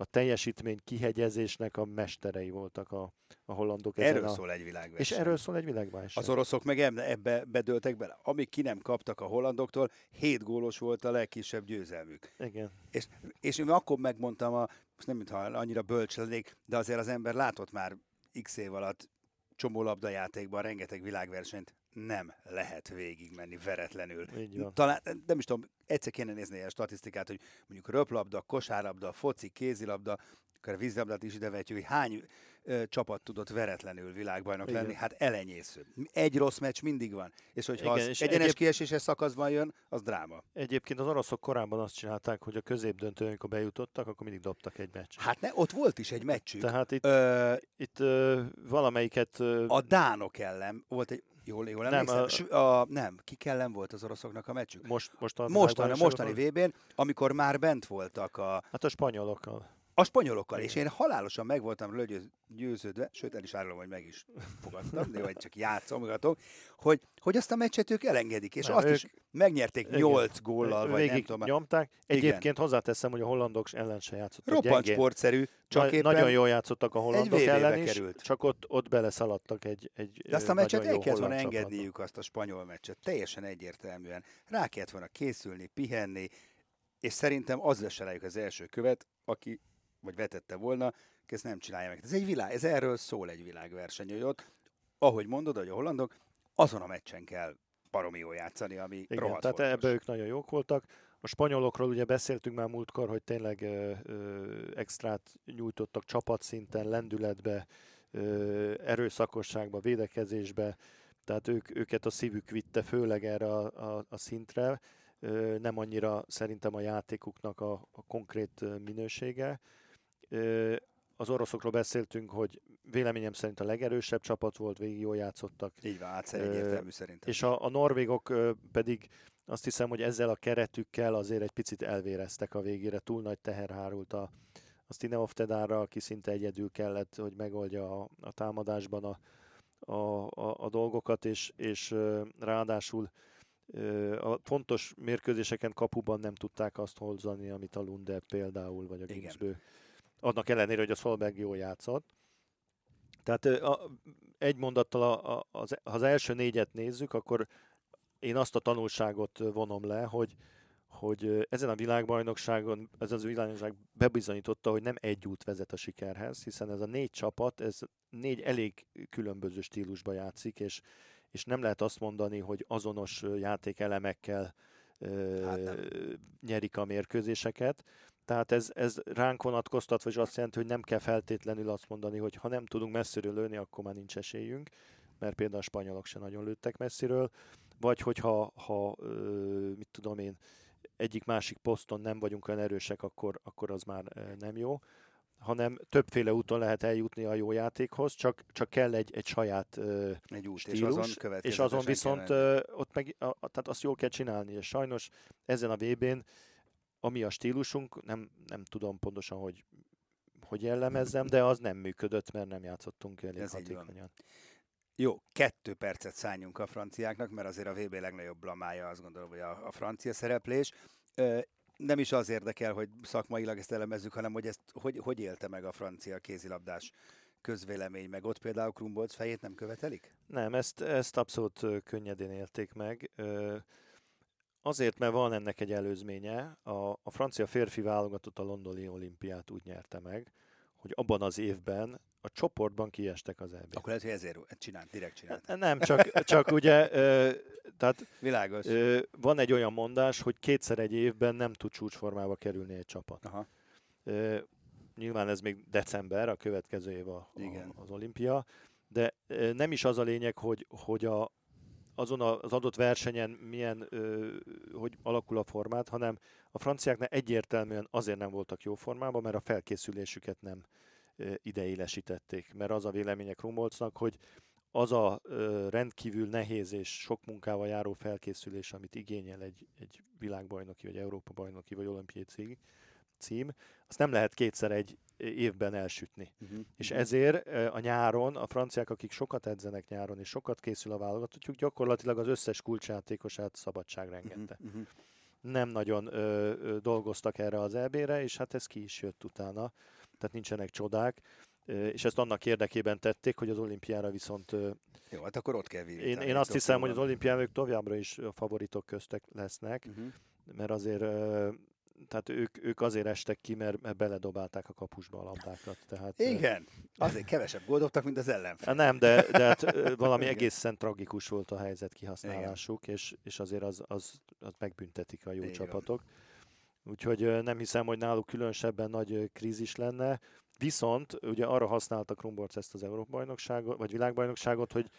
a 0.00 0.04
teljesítmény 0.04 0.78
kihegyezésnek 0.84 1.76
a 1.76 1.84
mesterei 1.84 2.50
voltak 2.50 2.92
a, 2.92 3.12
a 3.44 3.52
hollandok. 3.52 3.98
Erről 3.98 4.24
a... 4.24 4.28
szól 4.28 4.50
egy 4.50 4.64
világverseny. 4.64 5.16
És 5.16 5.22
erről 5.22 5.36
szól 5.36 5.56
egy 5.56 5.64
világverseny. 5.64 6.22
Az 6.22 6.28
oroszok 6.28 6.64
meg 6.64 6.80
ebbe 6.80 7.44
bedöltek 7.44 7.96
bele. 7.96 8.18
Amíg 8.22 8.48
ki 8.48 8.62
nem 8.62 8.78
kaptak 8.78 9.20
a 9.20 9.24
hollandoktól, 9.24 9.90
hét 10.10 10.42
gólos 10.42 10.78
volt 10.78 11.04
a 11.04 11.10
legkisebb 11.10 11.64
győzelmük. 11.64 12.32
Igen. 12.38 12.70
És, 12.90 13.06
és 13.40 13.58
én 13.58 13.68
akkor 13.68 13.98
megmondtam, 13.98 14.54
a, 14.54 14.66
most 14.94 15.06
nem 15.06 15.16
mintha 15.16 15.38
annyira 15.38 15.82
bölcs 15.82 16.16
lennék, 16.16 16.56
de 16.64 16.76
azért 16.76 16.98
az 16.98 17.08
ember 17.08 17.34
látott 17.34 17.70
már 17.70 17.96
x 18.42 18.56
év 18.56 18.74
alatt 18.74 19.08
csomó 19.56 19.82
labdajátékban 19.82 20.62
rengeteg 20.62 21.02
világversenyt 21.02 21.74
nem 21.92 22.34
lehet 22.42 22.88
végigmenni 22.88 23.58
veretlenül. 23.64 24.26
Talán, 24.72 25.00
nem 25.26 25.38
is 25.38 25.44
tudom, 25.44 25.70
egyszer 25.86 26.12
kéne 26.12 26.32
nézni 26.32 26.62
a 26.62 26.70
statisztikát, 26.70 27.26
hogy 27.26 27.40
mondjuk 27.66 27.90
röplabda, 27.90 28.40
kosárlabda, 28.40 29.12
foci, 29.12 29.48
kézilabda, 29.48 30.18
akár 30.62 30.78
vízlabdát 30.78 31.22
is 31.22 31.34
idevetjük, 31.34 31.78
hogy 31.78 31.86
hány 31.86 32.24
ö, 32.62 32.82
csapat 32.88 33.20
tudott 33.20 33.48
veretlenül 33.48 34.12
világbajnok 34.12 34.68
Igen. 34.68 34.82
lenni, 34.82 34.94
hát 34.94 35.14
elenyésző. 35.18 35.86
Egy 36.12 36.36
rossz 36.36 36.58
meccs 36.58 36.82
mindig 36.82 37.12
van, 37.12 37.32
és 37.52 37.66
hogyha 37.66 37.84
Igen, 37.84 37.98
az 37.98 38.08
és 38.08 38.20
egyenes 38.20 38.42
egyéb... 38.42 38.56
kieséses 38.56 39.02
szakaszban 39.02 39.50
jön, 39.50 39.74
az 39.88 40.02
dráma. 40.02 40.42
Egyébként 40.52 41.00
az 41.00 41.06
oroszok 41.06 41.40
korábban 41.40 41.80
azt 41.80 41.94
csinálták, 41.94 42.42
hogy 42.42 42.56
a 42.56 42.60
középdöntőn, 42.60 43.28
amikor 43.28 43.48
bejutottak, 43.48 44.06
akkor 44.06 44.22
mindig 44.26 44.40
dobtak 44.40 44.78
egy 44.78 44.90
meccset. 44.92 45.22
Hát 45.22 45.40
ne, 45.40 45.50
ott 45.54 45.70
volt 45.70 45.98
is 45.98 46.12
egy 46.12 46.24
meccsük. 46.24 46.60
Tehát 46.60 46.92
itt, 46.92 47.04
ö, 47.04 47.54
itt 47.76 47.98
ö, 47.98 48.42
valamelyiket... 48.68 49.40
Ö... 49.40 49.64
A 49.68 49.80
dánok 49.80 50.38
ellen 50.38 50.84
volt 50.88 51.10
egy 51.10 51.22
Jól, 51.44 51.68
jól 51.68 51.88
Nem? 51.88 52.06
A... 52.50 52.54
A, 52.56 52.86
nem, 52.88 53.18
ki 53.24 53.48
ellen 53.48 53.72
volt 53.72 53.92
az 53.92 54.04
oroszoknak 54.04 54.48
a 54.48 54.52
meccsük? 54.52 54.86
Most, 54.86 55.10
Mostani, 55.18 55.52
világbajnokságon? 55.52 55.98
mostani 55.98 56.48
VB-n, 56.48 56.74
amikor 56.94 57.32
már 57.32 57.58
bent 57.58 57.86
voltak 57.86 58.36
a, 58.36 58.62
Hát 58.70 58.84
a 58.84 58.88
spanyolokkal. 58.88 59.78
A 60.00 60.04
spanyolokkal, 60.04 60.58
Igen. 60.58 60.70
és 60.70 60.76
én 60.76 60.88
halálosan 60.88 61.46
meg 61.46 61.62
voltam 61.62 61.90
róla 61.90 62.04
győz- 62.04 62.30
győződve, 62.46 63.08
sőt 63.12 63.34
el 63.34 63.42
is 63.42 63.54
árulom, 63.54 63.76
hogy 63.78 63.88
meg 63.88 64.06
is 64.06 64.24
fogadtam, 64.62 65.10
de 65.12 65.20
vagy 65.22 65.36
csak 65.36 65.56
játszogatok, 65.56 66.38
hogy, 66.76 67.00
hogy 67.20 67.36
azt 67.36 67.52
a 67.52 67.56
meccset 67.56 67.90
ők 67.90 68.04
elengedik, 68.04 68.54
és 68.54 68.66
Nem, 68.66 68.76
azt 68.76 68.86
ők- 68.86 68.94
is 68.94 69.06
megnyerték 69.30 69.86
Igen. 69.86 69.98
8 70.00 70.40
góllal, 70.40 70.88
vagy 70.88 70.96
Végig 70.96 71.12
nem 71.12 71.22
tudom. 71.22 71.42
nyomták. 71.48 71.90
Egyébként 72.06 72.58
hozzáteszem, 72.58 73.10
hogy 73.10 73.20
a 73.20 73.26
hollandok 73.26 73.72
ellen 73.72 74.00
se 74.00 74.16
játszottak 74.16 74.54
Roppant 74.54 74.74
gyengén. 74.74 74.94
sportszerű, 74.94 75.44
csak 75.68 75.82
Na- 75.82 75.90
éppen... 75.92 76.12
Nagyon 76.12 76.30
jól 76.30 76.48
játszottak 76.48 76.94
a 76.94 76.98
hollandok 76.98 77.40
ellen 77.40 77.78
is, 77.78 77.92
került. 77.92 78.22
csak 78.22 78.42
ott, 78.42 78.64
ott 78.68 78.88
beleszaladtak 78.88 79.64
egy, 79.64 79.90
egy 79.94 80.22
De 80.28 80.36
azt 80.36 80.48
a 80.48 80.54
meccset 80.54 80.84
el 80.84 80.98
kellett 80.98 81.18
volna 81.18 81.34
engedniük, 81.34 81.98
azt 81.98 82.16
a 82.18 82.22
spanyol 82.22 82.64
meccset, 82.64 82.98
teljesen 83.02 83.44
egyértelműen. 83.44 84.24
Rá 84.48 84.66
kellett 84.66 84.90
volna 84.90 85.06
készülni, 85.06 85.66
pihenni, 85.66 86.28
és 87.00 87.12
szerintem 87.12 87.66
az 87.66 87.80
lesz 87.80 87.98
rájuk 87.98 88.22
az 88.22 88.36
első 88.36 88.66
követ, 88.66 89.06
aki, 89.24 89.60
vagy 90.00 90.14
vetette 90.14 90.56
volna, 90.56 90.92
ezt 91.26 91.44
nem 91.44 91.58
csinálja 91.58 91.88
meg. 91.88 92.00
Ez 92.02 92.12
egy 92.12 92.24
világ, 92.24 92.52
ez 92.52 92.64
erről 92.64 92.96
szól 92.96 93.30
egy 93.30 93.44
világverseny, 93.44 94.10
hogy 94.10 94.22
ott, 94.22 94.50
ahogy 94.98 95.26
mondod, 95.26 95.56
hogy 95.56 95.68
a 95.68 95.74
hollandok, 95.74 96.16
azon 96.54 96.82
a 96.82 96.86
meccsen 96.86 97.24
kell 97.24 97.56
baromi 97.90 98.18
jól 98.18 98.34
játszani, 98.34 98.76
ami 98.76 98.96
Igen, 98.96 99.18
rohadt 99.18 99.40
tehát 99.40 99.56
fontos. 99.56 99.74
ebbe 99.74 99.92
ők 99.92 100.06
nagyon 100.06 100.26
jók 100.26 100.50
voltak. 100.50 100.84
A 101.20 101.26
spanyolokról 101.26 101.88
ugye 101.88 102.04
beszéltünk 102.04 102.56
már 102.56 102.68
múltkor, 102.68 103.08
hogy 103.08 103.22
tényleg 103.22 103.62
ö, 103.62 103.92
ö, 104.02 104.70
extrát 104.74 105.34
nyújtottak 105.44 106.04
csapatszinten, 106.04 106.88
lendületbe, 106.88 107.66
ö, 108.10 108.74
erőszakosságba, 108.84 109.80
védekezésbe, 109.80 110.76
tehát 111.24 111.48
ők, 111.48 111.76
őket 111.76 112.06
a 112.06 112.10
szívük 112.10 112.50
vitte 112.50 112.82
főleg 112.82 113.24
erre 113.24 113.46
a, 113.46 113.96
a, 113.96 114.04
a 114.08 114.16
szintre, 114.16 114.80
ö, 115.20 115.58
nem 115.58 115.78
annyira 115.78 116.24
szerintem 116.26 116.74
a 116.74 116.80
játékuknak 116.80 117.60
a, 117.60 117.72
a 117.72 118.02
konkrét 118.06 118.64
minősége. 118.84 119.60
Az 121.16 121.30
oroszokról 121.30 121.72
beszéltünk, 121.72 122.30
hogy 122.30 122.60
véleményem 122.90 123.32
szerint 123.32 123.60
a 123.60 123.64
legerősebb 123.64 124.20
csapat 124.20 124.56
volt, 124.56 124.78
végig 124.78 125.00
jól 125.00 125.16
játszottak, 125.16 125.72
Így 125.82 125.98
van, 125.98 126.08
átszer 126.08 126.40
Ö, 126.40 126.50
egyértelmű 126.50 126.90
szerintem. 126.90 127.28
és 127.28 127.42
a, 127.42 127.64
a 127.64 127.68
norvégok 127.68 128.34
pedig 128.72 129.08
azt 129.44 129.64
hiszem, 129.64 129.88
hogy 129.88 130.02
ezzel 130.02 130.28
a 130.28 130.34
keretükkel 130.34 131.14
azért 131.14 131.42
egy 131.42 131.50
picit 131.50 131.82
elvéreztek 131.82 132.54
a 132.54 132.60
végére. 132.60 132.98
Túl 132.98 133.22
nagy 133.22 133.38
teher 133.38 133.70
hárult 133.70 134.12
a, 134.12 134.30
a 134.86 134.92
Stineoftedára, 134.92 135.80
aki 135.80 136.00
szinte 136.00 136.30
egyedül 136.30 136.70
kellett, 136.70 137.14
hogy 137.14 137.32
megoldja 137.36 138.00
a, 138.00 138.08
a 138.20 138.32
támadásban 138.32 139.04
a, 139.04 139.18
a, 139.92 140.26
a, 140.26 140.54
a 140.64 140.68
dolgokat, 140.68 141.24
és, 141.24 141.52
és 141.56 141.94
ráadásul 142.38 143.10
a 144.20 144.38
fontos 144.42 144.94
mérkőzéseken 144.96 145.72
kapuban 145.72 146.20
nem 146.20 146.34
tudták 146.34 146.78
azt 146.78 146.98
hozni, 146.98 147.50
amit 147.50 147.76
a 147.76 147.80
Lunde 147.80 148.20
például, 148.20 148.86
vagy 148.86 149.02
a 149.02 149.04
Igen. 149.04 149.58
Annak 150.20 150.48
ellenére, 150.48 150.80
hogy 150.80 150.90
a 150.90 150.94
Szolberg 150.94 151.38
jól 151.38 151.56
játszott. 151.56 152.06
Tehát 153.22 153.44
ö, 153.44 153.64
a, 153.64 153.90
egy 154.38 154.56
mondattal, 154.56 155.02
a, 155.02 155.38
a, 155.38 155.46
az, 155.50 155.76
ha 155.84 155.90
az 155.90 156.02
első 156.02 156.34
négyet 156.34 156.72
nézzük, 156.72 157.12
akkor 157.12 157.46
én 158.18 158.36
azt 158.36 158.56
a 158.56 158.58
tanulságot 158.58 159.38
vonom 159.38 159.86
le, 159.86 160.02
hogy, 160.02 160.36
hogy 160.86 161.24
ö, 161.24 161.42
ezen 161.48 161.68
a 161.68 161.74
világbajnokságon, 161.74 162.90
ez 162.98 163.12
az 163.12 163.22
világbajnokság 163.22 163.74
bebizonyította, 163.92 164.70
hogy 164.70 164.82
nem 164.82 164.96
egy 165.00 165.26
út 165.26 165.44
vezet 165.44 165.72
a 165.72 165.76
sikerhez, 165.76 166.44
hiszen 166.44 166.70
ez 166.70 166.80
a 166.80 166.86
négy 166.86 167.10
csapat, 167.10 167.60
ez 167.60 167.78
négy 168.10 168.40
elég 168.40 168.86
különböző 169.10 169.60
stílusba 169.60 170.12
játszik, 170.12 170.60
és, 170.60 170.80
és 171.30 171.44
nem 171.44 171.62
lehet 171.62 171.80
azt 171.80 172.00
mondani, 172.00 172.38
hogy 172.38 172.64
azonos 172.68 173.22
ö, 173.22 173.36
játékelemekkel 173.36 174.54
ö, 174.98 175.44
Hát 175.44 175.62
nem. 175.62 175.78
nyerik 176.40 176.76
a 176.76 176.84
mérkőzéseket. 176.84 177.84
Tehát 178.30 178.52
ez, 178.52 178.70
ez 178.74 178.96
ránk 179.04 179.42
vonatkoztat, 179.42 180.02
vagy 180.02 180.18
azt 180.18 180.36
jelenti, 180.36 180.58
hogy 180.58 180.68
nem 180.68 180.82
kell 180.82 180.98
feltétlenül 180.98 181.68
azt 181.68 181.88
mondani, 181.88 182.18
hogy 182.18 182.34
ha 182.34 182.48
nem 182.48 182.66
tudunk 182.66 182.92
messziről 182.92 183.34
lőni, 183.34 183.56
akkor 183.56 183.84
már 183.84 183.94
nincs 183.94 184.16
esélyünk, 184.16 184.68
mert 185.18 185.34
például 185.34 185.58
a 185.58 185.62
spanyolok 185.62 186.06
se 186.06 186.18
nagyon 186.18 186.44
lőttek 186.44 186.76
messziről, 186.76 187.30
vagy 187.80 188.00
hogyha 188.00 188.52
ha, 188.54 188.96
mit 189.76 189.88
tudom 189.90 190.18
én, 190.18 190.36
egyik-másik 190.96 191.58
poszton 191.58 192.00
nem 192.00 192.18
vagyunk 192.18 192.48
olyan 192.48 192.60
erősek, 192.60 193.02
akkor, 193.02 193.40
akkor 193.42 193.70
az 193.70 193.82
már 193.82 194.04
nem 194.38 194.56
jó. 194.56 194.78
Hanem 195.38 195.78
többféle 195.88 196.32
úton 196.32 196.58
lehet 196.58 196.82
eljutni 196.82 197.24
a 197.24 197.34
jó 197.34 197.52
játékhoz, 197.52 198.12
csak, 198.12 198.44
csak 198.52 198.70
kell 198.70 198.94
egy, 198.94 199.14
egy 199.14 199.26
saját 199.26 199.78
egy 200.24 200.48
út, 200.48 200.56
és 200.56 200.76
stílus, 200.76 200.96
azon 200.96 201.38
és 201.40 201.58
azon 201.58 201.84
viszont 201.84 202.30
ö, 202.30 202.60
ott 202.72 202.94
meg, 202.94 203.16
a- 203.18 203.48
tehát 203.48 203.68
azt 203.68 203.82
jól 203.82 203.94
kell 203.94 204.08
csinálni, 204.08 204.52
és 204.52 204.66
sajnos 204.66 205.08
ezen 205.44 205.70
a 205.70 205.76
VB-n, 205.76 206.18
ami 207.00 207.22
a 207.22 207.30
stílusunk, 207.30 208.04
nem, 208.04 208.30
nem 208.46 208.64
tudom 208.64 208.98
pontosan, 208.98 209.38
hogy 209.38 209.64
hogy 210.50 210.62
jellemezzem, 210.62 211.26
de 211.26 211.44
az 211.44 211.58
nem 211.58 211.76
működött, 211.76 212.30
mert 212.30 212.48
nem 212.48 212.62
játszottunk 212.62 213.22
elég 213.22 213.40
Ez 213.40 213.52
hatékonyan. 213.52 214.10
Jó, 214.96 215.22
kettő 215.32 215.74
percet 215.74 216.14
szálljunk 216.14 216.58
a 216.58 216.66
franciáknak, 216.66 217.30
mert 217.30 217.48
azért 217.48 217.66
a 217.66 217.74
VB 217.74 217.92
legnagyobb 217.92 218.38
blamája 218.38 218.88
azt 218.88 219.02
gondolom, 219.02 219.28
hogy 219.28 219.38
a, 219.38 219.66
a 219.66 219.72
francia 219.72 220.12
szereplés. 220.12 220.72
Ö, 221.14 221.40
nem 221.76 221.98
is 221.98 222.12
az 222.12 222.28
érdekel, 222.28 222.72
hogy 222.72 222.88
szakmailag 223.02 223.58
ezt 223.58 223.72
elemezzük, 223.72 224.12
hanem 224.12 224.32
hogy 224.32 224.46
ezt 224.46 224.60
hogy, 224.72 224.98
hogy 224.98 225.20
élte 225.20 225.48
meg 225.48 225.64
a 225.64 225.72
francia 225.72 226.18
kézilabdás 226.18 226.92
közvélemény, 227.40 228.08
meg 228.08 228.24
ott 228.24 228.38
például 228.38 228.72
Krumbolc 228.72 229.14
fejét 229.14 229.40
nem 229.40 229.54
követelik? 229.54 230.14
Nem, 230.26 230.54
ezt, 230.54 230.80
ezt 230.80 231.16
abszolút 231.16 231.66
könnyedén 231.84 232.30
élték 232.30 232.72
meg. 232.72 233.10
Ö, 233.14 233.56
Azért, 234.62 234.98
mert 234.98 235.12
van 235.12 235.32
ennek 235.32 235.60
egy 235.60 235.72
előzménye. 235.72 236.58
A, 236.62 236.90
a 237.02 237.10
francia 237.10 237.46
férfi 237.46 237.80
válogatott 237.80 238.38
a 238.38 238.42
londoni 238.42 238.88
olimpiát 238.88 239.50
úgy 239.50 239.64
nyerte 239.64 240.00
meg, 240.00 240.32
hogy 240.76 240.92
abban 240.94 241.22
az 241.22 241.38
évben 241.38 242.00
a 242.20 242.30
csoportban 242.30 242.90
kiestek 242.90 243.40
az 243.40 243.52
eb 243.52 243.66
Akkor 243.72 243.86
lehet, 243.86 244.02
hogy 244.02 244.10
ezért 244.10 244.58
csinált, 244.58 244.90
direkt 244.90 245.16
csinált. 245.16 245.46
Nem, 245.46 245.78
csak, 245.78 246.22
csak 246.24 246.52
ugye, 246.52 246.90
ö, 246.92 247.30
tehát 247.76 248.06
Világos. 248.20 248.66
ö, 248.66 249.00
van 249.10 249.38
egy 249.38 249.52
olyan 249.52 249.72
mondás, 249.72 250.20
hogy 250.20 250.38
kétszer 250.38 250.78
egy 250.78 250.92
évben 250.92 251.34
nem 251.34 251.52
tud 251.52 251.70
csúcsformába 251.70 252.36
kerülni 252.36 252.74
egy 252.74 252.84
csapat. 252.84 253.24
Aha. 253.24 253.46
Ö, 254.04 254.38
nyilván 254.94 255.28
ez 255.28 255.40
még 255.40 255.68
december, 255.70 256.28
a 256.28 256.36
következő 256.36 256.92
év 256.92 257.08
a, 257.08 257.30
Igen. 257.34 257.68
a, 257.68 257.80
az 257.82 257.90
olimpia, 257.90 258.46
de 258.88 259.14
nem 259.52 259.72
is 259.72 259.84
az 259.84 259.98
a 259.98 260.02
lényeg, 260.02 260.38
hogy, 260.38 260.66
hogy 260.68 261.04
a, 261.04 261.32
azon 262.00 262.20
az 262.20 262.52
adott 262.52 262.76
versenyen 262.76 263.30
milyen, 263.30 263.88
hogy 264.72 264.96
alakul 265.02 265.38
a 265.38 265.42
formát, 265.42 265.88
hanem 265.88 266.18
a 266.50 266.58
franciáknál 266.58 267.08
egyértelműen 267.08 267.88
azért 267.90 268.18
nem 268.18 268.30
voltak 268.30 268.62
jó 268.62 268.74
formában, 268.74 269.22
mert 269.22 269.34
a 269.34 269.40
felkészülésüket 269.40 270.36
nem 270.40 270.64
ideélesítették. 271.42 272.54
Mert 272.54 272.70
az 272.70 272.84
a 272.84 272.90
véleménye 272.90 273.32
Krumbolcnak, 273.32 273.96
hogy 273.96 274.18
az 274.70 274.92
a 274.92 275.20
rendkívül 275.70 276.28
nehéz 276.28 276.72
és 276.72 277.00
sok 277.00 277.24
munkával 277.24 277.66
járó 277.66 277.92
felkészülés, 277.92 278.72
amit 278.72 278.94
igényel 278.94 279.42
egy, 279.42 279.66
egy 279.78 280.02
világbajnoki, 280.18 280.86
vagy 280.86 280.96
Európa 280.96 281.32
bajnoki, 281.32 281.74
vagy 281.74 281.86
olimpiai 281.86 282.24
cím, 282.24 282.56
cím, 283.20 283.50
azt 283.88 283.98
nem 283.98 284.12
lehet 284.12 284.34
kétszer 284.34 284.72
egy 284.72 284.98
évben 285.16 285.74
elsütni. 285.74 286.32
Uh-huh. 286.40 286.60
És 286.76 286.90
ezért 286.90 287.46
ö, 287.46 287.66
a 287.72 287.78
nyáron, 287.80 288.36
a 288.36 288.46
franciák, 288.46 288.90
akik 288.90 289.10
sokat 289.10 289.46
edzenek 289.46 289.88
nyáron, 289.88 290.18
és 290.18 290.28
sokat 290.28 290.60
készül 290.60 290.92
a 290.92 290.98
válogatottjuk, 290.98 291.56
gyakorlatilag 291.56 292.18
az 292.18 292.26
összes 292.28 292.62
kulcsjátékosát 292.62 293.56
szabadságra 293.56 294.16
engedte. 294.16 294.56
Uh-huh. 294.64 294.82
Nem 295.40 295.68
nagyon 295.68 296.06
ö, 296.14 296.52
ö, 296.62 296.78
dolgoztak 296.78 297.38
erre 297.38 297.60
az 297.60 297.74
EB-re, 297.74 298.22
és 298.22 298.36
hát 298.36 298.54
ez 298.54 298.66
ki 298.66 298.82
is 298.82 299.02
jött 299.02 299.24
utána. 299.24 299.72
Tehát 300.18 300.32
nincsenek 300.32 300.68
csodák. 300.70 301.20
És 301.64 302.04
ezt 302.04 302.18
annak 302.18 302.46
érdekében 302.46 302.98
tették, 302.98 303.38
hogy 303.38 303.50
az 303.50 303.58
olimpiára 303.58 304.10
viszont 304.10 304.52
Jó, 305.10 305.22
hát 305.22 305.36
akkor 305.36 305.54
ott 305.54 305.66
kell 305.66 305.84
vívni. 305.84 306.02
én, 306.02 306.18
én 306.20 306.36
azt 306.36 306.52
hiszem, 306.52 306.80
hogy 306.80 306.90
az 306.90 306.98
olimpián 306.98 307.38
ők 307.38 307.52
továbbra 307.52 307.94
is 307.94 308.18
a 308.18 308.32
favoritok 308.32 308.86
köztek 308.86 309.24
lesznek, 309.32 309.84
Uh-huh. 309.88 310.12
mert 310.56 310.70
azért 310.70 311.02
tehát 312.08 312.28
ők, 312.28 312.64
ők 312.64 312.80
azért 312.80 313.06
estek 313.06 313.40
ki, 313.40 313.54
mert, 313.54 313.80
mert 313.80 313.96
beledobálták 313.96 314.68
a 314.68 314.72
kapusba 314.72 315.18
a 315.20 315.22
labdákat. 315.22 315.76
Tehát, 315.88 316.20
Igen, 316.20 316.68
azért 316.98 317.24
kevesebb 317.24 317.64
gólt 317.66 317.80
dobtak, 317.80 318.04
mint 318.04 318.18
az 318.18 318.28
ellenfél. 318.28 318.66
Hát 318.66 318.76
nem, 318.76 318.98
de, 318.98 319.26
de 319.30 319.44
hát 319.44 319.60
valami 319.96 320.22
Igen. 320.22 320.34
egészen 320.34 320.76
tragikus 320.76 321.28
volt 321.28 321.50
a 321.50 321.58
helyzet 321.58 321.92
kihasználásuk, 321.92 322.88
és, 322.88 323.14
és 323.22 323.40
azért 323.40 323.62
az, 323.62 323.82
az, 323.86 324.20
az 324.38 324.52
megbüntetik 324.58 325.26
a 325.26 325.32
jó 325.32 325.42
van. 325.42 325.52
csapatok. 325.52 326.02
Úgyhogy 326.84 327.42
nem 327.42 327.58
hiszem, 327.58 327.86
hogy 327.86 327.98
náluk 327.98 328.26
különösebben 328.26 328.90
nagy 328.90 329.30
krízis 329.32 329.76
lenne. 329.76 330.20
Viszont 330.58 331.18
ugye 331.22 331.46
arra 331.46 331.66
használta 331.66 332.14
Krumborc 332.14 332.56
ezt 332.56 332.74
az 332.74 332.82
Európa-bajnokságot, 332.82 333.78
vagy 333.78 333.90
világbajnokságot, 333.90 334.72
hogy, 334.72 334.90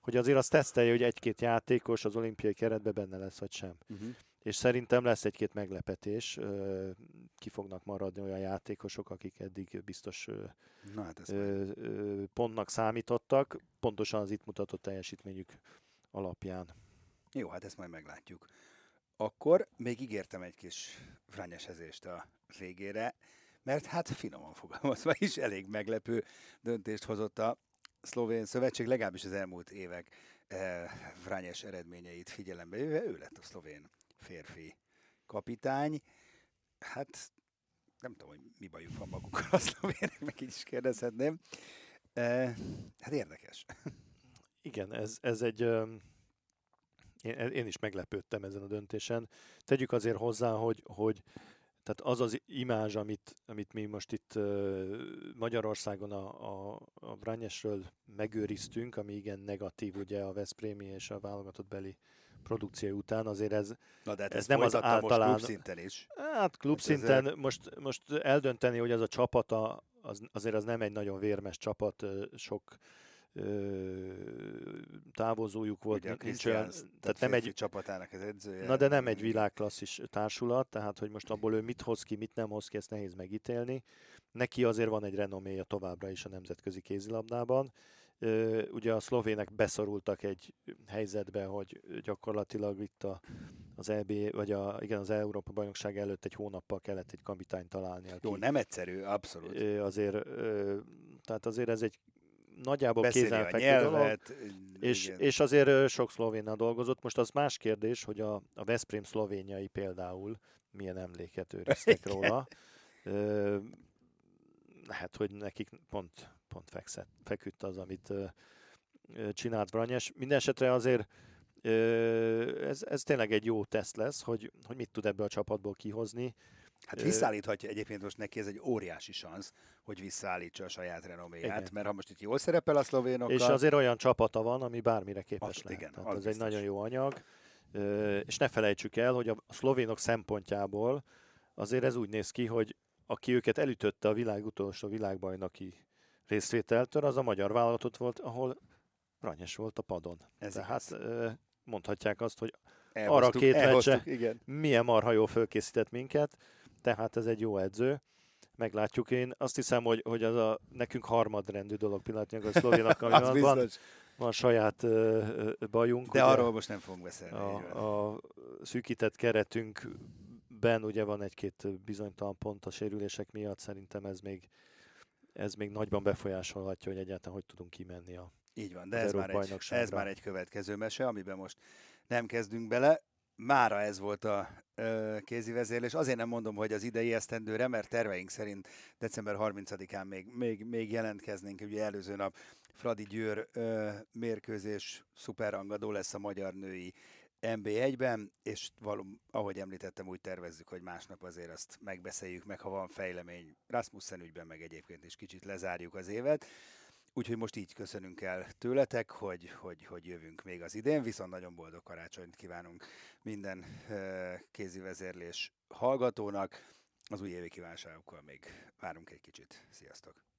hogy 0.00 0.16
azért 0.16 0.36
azt 0.36 0.50
tesztelje, 0.50 0.90
hogy 0.90 1.02
egy-két 1.02 1.40
játékos 1.40 2.04
az 2.04 2.16
olimpiai 2.16 2.54
keretben 2.54 2.94
benne 2.94 3.16
lesz, 3.16 3.38
vagy 3.38 3.52
sem. 3.52 3.74
Uh-huh. 3.88 4.08
És 4.42 4.56
szerintem 4.56 5.04
lesz 5.04 5.24
egy-két 5.24 5.54
meglepetés, 5.54 6.38
ki 7.36 7.48
fognak 7.48 7.84
maradni 7.84 8.20
olyan 8.20 8.38
játékosok, 8.38 9.10
akik 9.10 9.40
eddig 9.40 9.82
biztos 9.84 10.28
Na 10.94 11.02
hát 11.02 11.20
ez 11.20 11.34
pontnak 12.32 12.70
számítottak, 12.70 13.56
pontosan 13.80 14.20
az 14.20 14.30
itt 14.30 14.44
mutatott 14.44 14.82
teljesítményük 14.82 15.58
alapján. 16.10 16.68
Jó, 17.32 17.48
hát 17.48 17.64
ezt 17.64 17.76
majd 17.76 17.90
meglátjuk. 17.90 18.46
Akkor 19.16 19.68
még 19.76 20.00
ígértem 20.00 20.42
egy 20.42 20.54
kis 20.54 20.98
frányesezést 21.28 22.04
a 22.04 22.26
végére, 22.58 23.14
mert 23.62 23.86
hát 23.86 24.08
finoman 24.08 24.54
fogalmazva 24.54 25.12
is 25.18 25.36
elég 25.36 25.66
meglepő 25.66 26.24
döntést 26.60 27.04
hozott 27.04 27.38
a 27.38 27.58
szlovén 28.02 28.44
szövetség, 28.44 28.86
legalábbis 28.86 29.24
az 29.24 29.32
elmúlt 29.32 29.70
évek 29.70 30.08
eh, 30.48 30.90
Vrányes 31.24 31.64
eredményeit 31.64 32.28
figyelembe 32.28 32.76
véve, 32.76 33.04
ő 33.04 33.16
lett 33.16 33.38
a 33.38 33.42
szlovén 33.42 33.90
férfi 34.20 34.76
kapitány. 35.26 36.02
Hát 36.78 37.32
nem 38.00 38.12
tudom, 38.12 38.28
hogy 38.28 38.40
mi 38.58 38.66
bajuk 38.66 38.98
van 38.98 39.08
magukkal 39.08 39.48
a 39.50 39.58
szlovének, 39.58 40.20
meg 40.20 40.40
így 40.40 40.48
is 40.48 40.62
kérdezhetném. 40.62 41.40
Eh, 42.12 42.56
hát 43.00 43.12
érdekes. 43.12 43.64
Igen, 44.62 44.94
ez, 44.94 45.18
ez 45.20 45.42
egy... 45.42 45.60
Én, 47.22 47.34
én 47.34 47.66
is 47.66 47.78
meglepődtem 47.78 48.44
ezen 48.44 48.62
a 48.62 48.66
döntésen. 48.66 49.28
Tegyük 49.58 49.92
azért 49.92 50.16
hozzá, 50.16 50.52
hogy, 50.52 50.82
hogy 50.84 51.22
tehát 51.82 52.00
az 52.00 52.20
az 52.20 52.40
imázs, 52.46 52.96
amit, 52.96 53.34
amit 53.46 53.72
mi 53.72 53.86
most 53.86 54.12
itt 54.12 54.38
Magyarországon 55.34 56.12
a, 56.12 56.26
a, 56.72 56.80
a 56.94 57.14
Brányesről 57.14 57.90
megőriztünk, 58.16 58.96
ami 58.96 59.14
igen 59.14 59.38
negatív 59.38 59.96
ugye 59.96 60.22
a 60.22 60.32
Veszprémi 60.32 60.84
és 60.84 61.10
a 61.10 61.20
válogatott 61.20 61.68
beli 61.68 61.96
produkció 62.42 62.96
után, 62.96 63.26
azért 63.26 63.52
ez, 63.52 63.72
Na 64.04 64.14
de 64.14 64.22
hát 64.22 64.34
ez 64.34 64.46
nem 64.46 64.60
az 64.60 64.74
általán... 64.74 65.30
Most 65.30 65.44
szinten 65.44 65.78
is. 65.78 66.06
Hát 66.16 66.56
klubszinten 66.56 67.24
ezzel... 67.24 67.36
most, 67.36 67.80
most 67.80 68.02
eldönteni, 68.12 68.78
hogy 68.78 68.90
az 68.90 69.00
a 69.00 69.06
csapata, 69.06 69.82
az, 70.02 70.20
azért 70.32 70.54
az 70.54 70.64
nem 70.64 70.82
egy 70.82 70.92
nagyon 70.92 71.18
vérmes 71.18 71.58
csapat, 71.58 72.04
sok 72.34 72.78
távozójuk 75.12 75.82
volt, 75.82 76.04
Ugye 76.04 76.16
nincs 76.22 76.46
olyan, 76.46 76.70
tehát 77.00 77.20
nem 77.20 77.32
egy 77.32 77.52
csapatának 77.54 78.12
az 78.12 78.20
edzője. 78.20 78.66
Na 78.66 78.76
de 78.76 78.88
nem 78.88 79.06
egy 79.06 79.20
világklasszis 79.20 80.00
társulat, 80.10 80.66
tehát 80.68 80.98
hogy 80.98 81.10
most 81.10 81.30
abból 81.30 81.54
ő 81.54 81.60
mit 81.60 81.80
hoz 81.82 82.02
ki, 82.02 82.16
mit 82.16 82.34
nem 82.34 82.48
hoz 82.48 82.68
ki, 82.68 82.76
ezt 82.76 82.90
nehéz 82.90 83.14
megítélni. 83.14 83.82
Neki 84.32 84.64
azért 84.64 84.88
van 84.88 85.04
egy 85.04 85.14
renoméja 85.14 85.64
továbbra 85.64 86.10
is 86.10 86.24
a 86.24 86.28
nemzetközi 86.28 86.80
kézilabdában. 86.80 87.72
Ugye 88.70 88.94
a 88.94 89.00
szlovének 89.00 89.54
beszorultak 89.54 90.22
egy 90.22 90.54
helyzetbe, 90.86 91.44
hogy 91.44 91.80
gyakorlatilag 92.02 92.80
itt 92.80 93.04
a, 93.04 93.20
az 93.76 93.88
EB, 93.88 94.12
vagy 94.30 94.52
a, 94.52 94.78
igen, 94.80 94.98
az 94.98 95.10
Európa 95.10 95.52
bajnokság 95.52 95.98
előtt 95.98 96.24
egy 96.24 96.34
hónappal 96.34 96.80
kellett 96.80 97.12
egy 97.12 97.22
kapitányt 97.22 97.68
találni. 97.68 98.10
Aki 98.10 98.26
Jó, 98.26 98.36
nem 98.36 98.56
egyszerű, 98.56 99.02
abszolút. 99.02 99.58
Azért, 99.78 100.26
tehát 101.24 101.46
azért 101.46 101.68
ez 101.68 101.82
egy 101.82 101.98
nagyjából 102.62 103.08
kézenfekvő 103.08 103.82
dolog, 103.82 104.18
és, 104.80 105.12
és 105.18 105.40
azért 105.40 105.88
sok 105.88 106.10
szlovénnal 106.10 106.56
dolgozott. 106.56 107.02
Most 107.02 107.18
az 107.18 107.30
más 107.30 107.58
kérdés, 107.58 108.04
hogy 108.04 108.20
a, 108.20 108.34
a 108.54 108.64
Veszprém 108.64 109.02
szlovéniai 109.02 109.66
például 109.66 110.38
milyen 110.70 110.96
emléket 110.96 111.52
őriztek 111.52 112.06
róla. 112.12 112.46
Ö, 113.04 113.56
lehet, 114.86 115.16
hogy 115.16 115.30
nekik 115.30 115.70
pont, 115.88 116.39
pont 116.50 116.70
fekszett, 116.70 117.08
feküdt 117.24 117.62
az, 117.62 117.76
amit 117.76 118.12
csinált 119.32 119.70
Branyes. 119.70 120.12
Mindenesetre 120.16 120.72
azért 120.72 121.08
ez, 122.62 122.82
ez 122.82 123.02
tényleg 123.02 123.32
egy 123.32 123.44
jó 123.44 123.64
teszt 123.64 123.96
lesz, 123.96 124.22
hogy, 124.22 124.52
hogy 124.66 124.76
mit 124.76 124.90
tud 124.90 125.06
ebből 125.06 125.26
a 125.26 125.28
csapatból 125.28 125.74
kihozni. 125.74 126.34
Hát 126.86 127.02
visszaállíthatja 127.02 127.68
egyébként 127.68 128.02
most 128.02 128.16
neki 128.16 128.40
ez 128.40 128.46
egy 128.46 128.60
óriási 128.64 129.12
szansz, 129.12 129.52
hogy 129.82 130.00
visszaállítsa 130.00 130.64
a 130.64 130.68
saját 130.68 131.06
renoméját, 131.06 131.60
igen. 131.60 131.70
mert 131.72 131.86
ha 131.86 131.92
most 131.92 132.10
itt 132.10 132.20
jól 132.20 132.38
szerepel 132.38 132.76
a 132.76 132.82
szlovénokkal... 132.82 133.34
És 133.34 133.46
azért 133.46 133.74
olyan 133.74 133.96
csapata 133.96 134.42
van, 134.42 134.62
ami 134.62 134.80
bármire 134.80 135.22
képes 135.22 135.56
az, 135.56 135.62
lehet. 135.62 135.80
Igen, 135.80 135.92
Tehát 135.92 136.08
ez 136.08 136.14
biztos. 136.14 136.32
egy 136.32 136.40
nagyon 136.40 136.62
jó 136.62 136.78
anyag. 136.78 137.22
És 138.26 138.36
ne 138.36 138.48
felejtsük 138.48 138.96
el, 138.96 139.12
hogy 139.12 139.28
a 139.28 139.36
szlovénok 139.48 139.98
szempontjából 139.98 141.04
azért 141.54 141.84
ez 141.84 141.96
úgy 141.96 142.08
néz 142.08 142.30
ki, 142.30 142.46
hogy 142.46 142.76
aki 143.06 143.34
őket 143.34 143.58
elütötte 143.58 144.08
a 144.08 144.12
világ 144.12 144.46
utolsó 144.46 144.88
világbajnoki 144.88 145.74
részvételtől, 146.30 147.04
az 147.04 147.16
a 147.16 147.22
magyar 147.22 147.52
vállalatot 147.52 147.96
volt, 147.96 148.18
ahol 148.18 148.58
Ranyes 149.20 149.56
volt 149.56 149.78
a 149.78 149.82
padon. 149.82 150.18
Ez 150.38 150.52
Tehát 150.52 150.82
igaz. 150.90 151.38
mondhatják 151.64 152.20
azt, 152.20 152.38
hogy 152.38 152.54
arra 152.92 153.30
két 153.30 153.54
meccse 153.54 154.02
milyen 154.44 154.84
marha 154.84 155.12
jó 155.12 155.26
fölkészített 155.26 155.90
minket, 155.90 156.36
tehát 156.82 157.16
ez 157.16 157.26
egy 157.26 157.40
jó 157.40 157.58
edző. 157.58 158.02
Meglátjuk 158.56 159.10
én. 159.10 159.32
Azt 159.38 159.56
hiszem, 159.56 159.84
hogy, 159.84 160.02
hogy 160.04 160.22
az 160.22 160.36
a 160.36 160.58
nekünk 160.68 161.04
harmadrendű 161.04 161.74
dolog 161.74 162.02
pillanatnyilag 162.02 162.46
a 162.46 162.58
szlovénak, 162.58 163.02
ami 163.02 163.40
van, 163.40 163.68
van, 164.16 164.32
saját 164.32 164.82
uh, 164.82 165.52
bajunk. 165.70 166.12
De 166.12 166.24
ugye, 166.24 166.32
arról 166.32 166.52
most 166.52 166.68
nem 166.68 166.78
fogunk 166.78 167.02
beszélni. 167.02 167.36
A, 167.36 168.12
a 168.12 168.20
szűkített 168.62 169.16
keretünkben 169.16 170.84
ugye 170.84 171.04
van 171.04 171.22
egy-két 171.22 171.80
bizonytalan 171.84 172.38
pont 172.38 172.66
a 172.66 172.70
sérülések 172.70 173.32
miatt, 173.32 173.58
szerintem 173.58 174.04
ez 174.04 174.20
még, 174.20 174.48
ez 175.32 175.54
még 175.54 175.70
nagyban 175.70 176.02
befolyásolhatja, 176.02 176.92
hogy 176.92 177.00
egyáltalán 177.00 177.34
hogy 177.34 177.44
tudunk 177.44 177.70
kimenni 177.70 178.16
a 178.16 178.32
Így 178.54 178.74
van, 178.74 178.88
de 178.88 178.96
ez 178.96 179.12
már, 179.12 179.30
egy, 179.30 179.56
ez 179.68 179.90
már 179.90 180.06
egy 180.06 180.20
következő 180.20 180.76
mese, 180.76 181.06
amiben 181.06 181.36
most 181.36 181.56
nem 182.06 182.26
kezdünk 182.26 182.68
bele 182.68 183.02
mára 183.40 183.80
ez 183.80 183.98
volt 183.98 184.24
a 184.24 184.48
ö, 184.74 185.16
kézi 185.24 185.52
vezérlés. 185.52 185.94
Azért 185.94 186.16
nem 186.16 186.28
mondom, 186.28 186.54
hogy 186.54 186.72
az 186.72 186.82
idei 186.82 187.14
esztendőre, 187.14 187.68
mert 187.68 187.88
terveink 187.88 188.30
szerint 188.30 188.68
december 188.98 189.36
30-án 189.38 190.08
még, 190.08 190.26
még, 190.26 190.64
még 190.64 190.92
jelentkeznénk. 190.92 191.60
Ugye 191.60 191.82
előző 191.82 192.16
nap 192.16 192.36
Fradi 192.74 193.04
Győr 193.04 193.48
ö, 193.52 193.90
mérkőzés 194.12 195.04
szuperrangadó 195.14 195.90
lesz 195.90 196.14
a 196.14 196.18
magyar 196.18 196.54
női 196.54 196.92
MB1-ben, 197.40 198.32
és 198.42 198.70
valóm, 198.80 199.20
ahogy 199.30 199.58
említettem, 199.58 200.08
úgy 200.08 200.20
tervezzük, 200.20 200.68
hogy 200.68 200.82
másnap 200.82 201.22
azért 201.22 201.50
azt 201.50 201.78
megbeszéljük 201.80 202.44
meg, 202.44 202.60
ha 202.60 202.68
van 202.68 202.88
fejlemény 202.88 203.56
Rasmussen 203.66 204.20
ügyben, 204.20 204.46
meg 204.46 204.62
egyébként 204.62 205.04
is 205.04 205.16
kicsit 205.16 205.44
lezárjuk 205.44 205.94
az 205.94 206.08
évet. 206.08 206.46
Úgyhogy 207.12 207.36
most 207.36 207.56
így 207.56 207.72
köszönünk 207.72 208.20
el 208.20 208.46
tőletek, 208.58 209.10
hogy, 209.10 209.50
hogy, 209.50 209.84
hogy 209.84 210.06
jövünk 210.06 210.42
még 210.42 210.62
az 210.62 210.74
idén, 210.74 211.02
viszont 211.02 211.30
nagyon 211.30 211.54
boldog 211.54 211.82
karácsonyt 211.82 212.36
kívánunk 212.36 212.84
minden 213.22 213.64
kézi 214.50 214.80
vezérlés 214.80 215.52
hallgatónak. 215.68 216.74
Az 217.10 217.20
új 217.20 217.30
évi 217.30 217.48
kívánságokkal 217.48 218.20
még 218.20 218.46
várunk 218.80 219.10
egy 219.10 219.20
kicsit. 219.20 219.66
Sziasztok! 219.70 220.29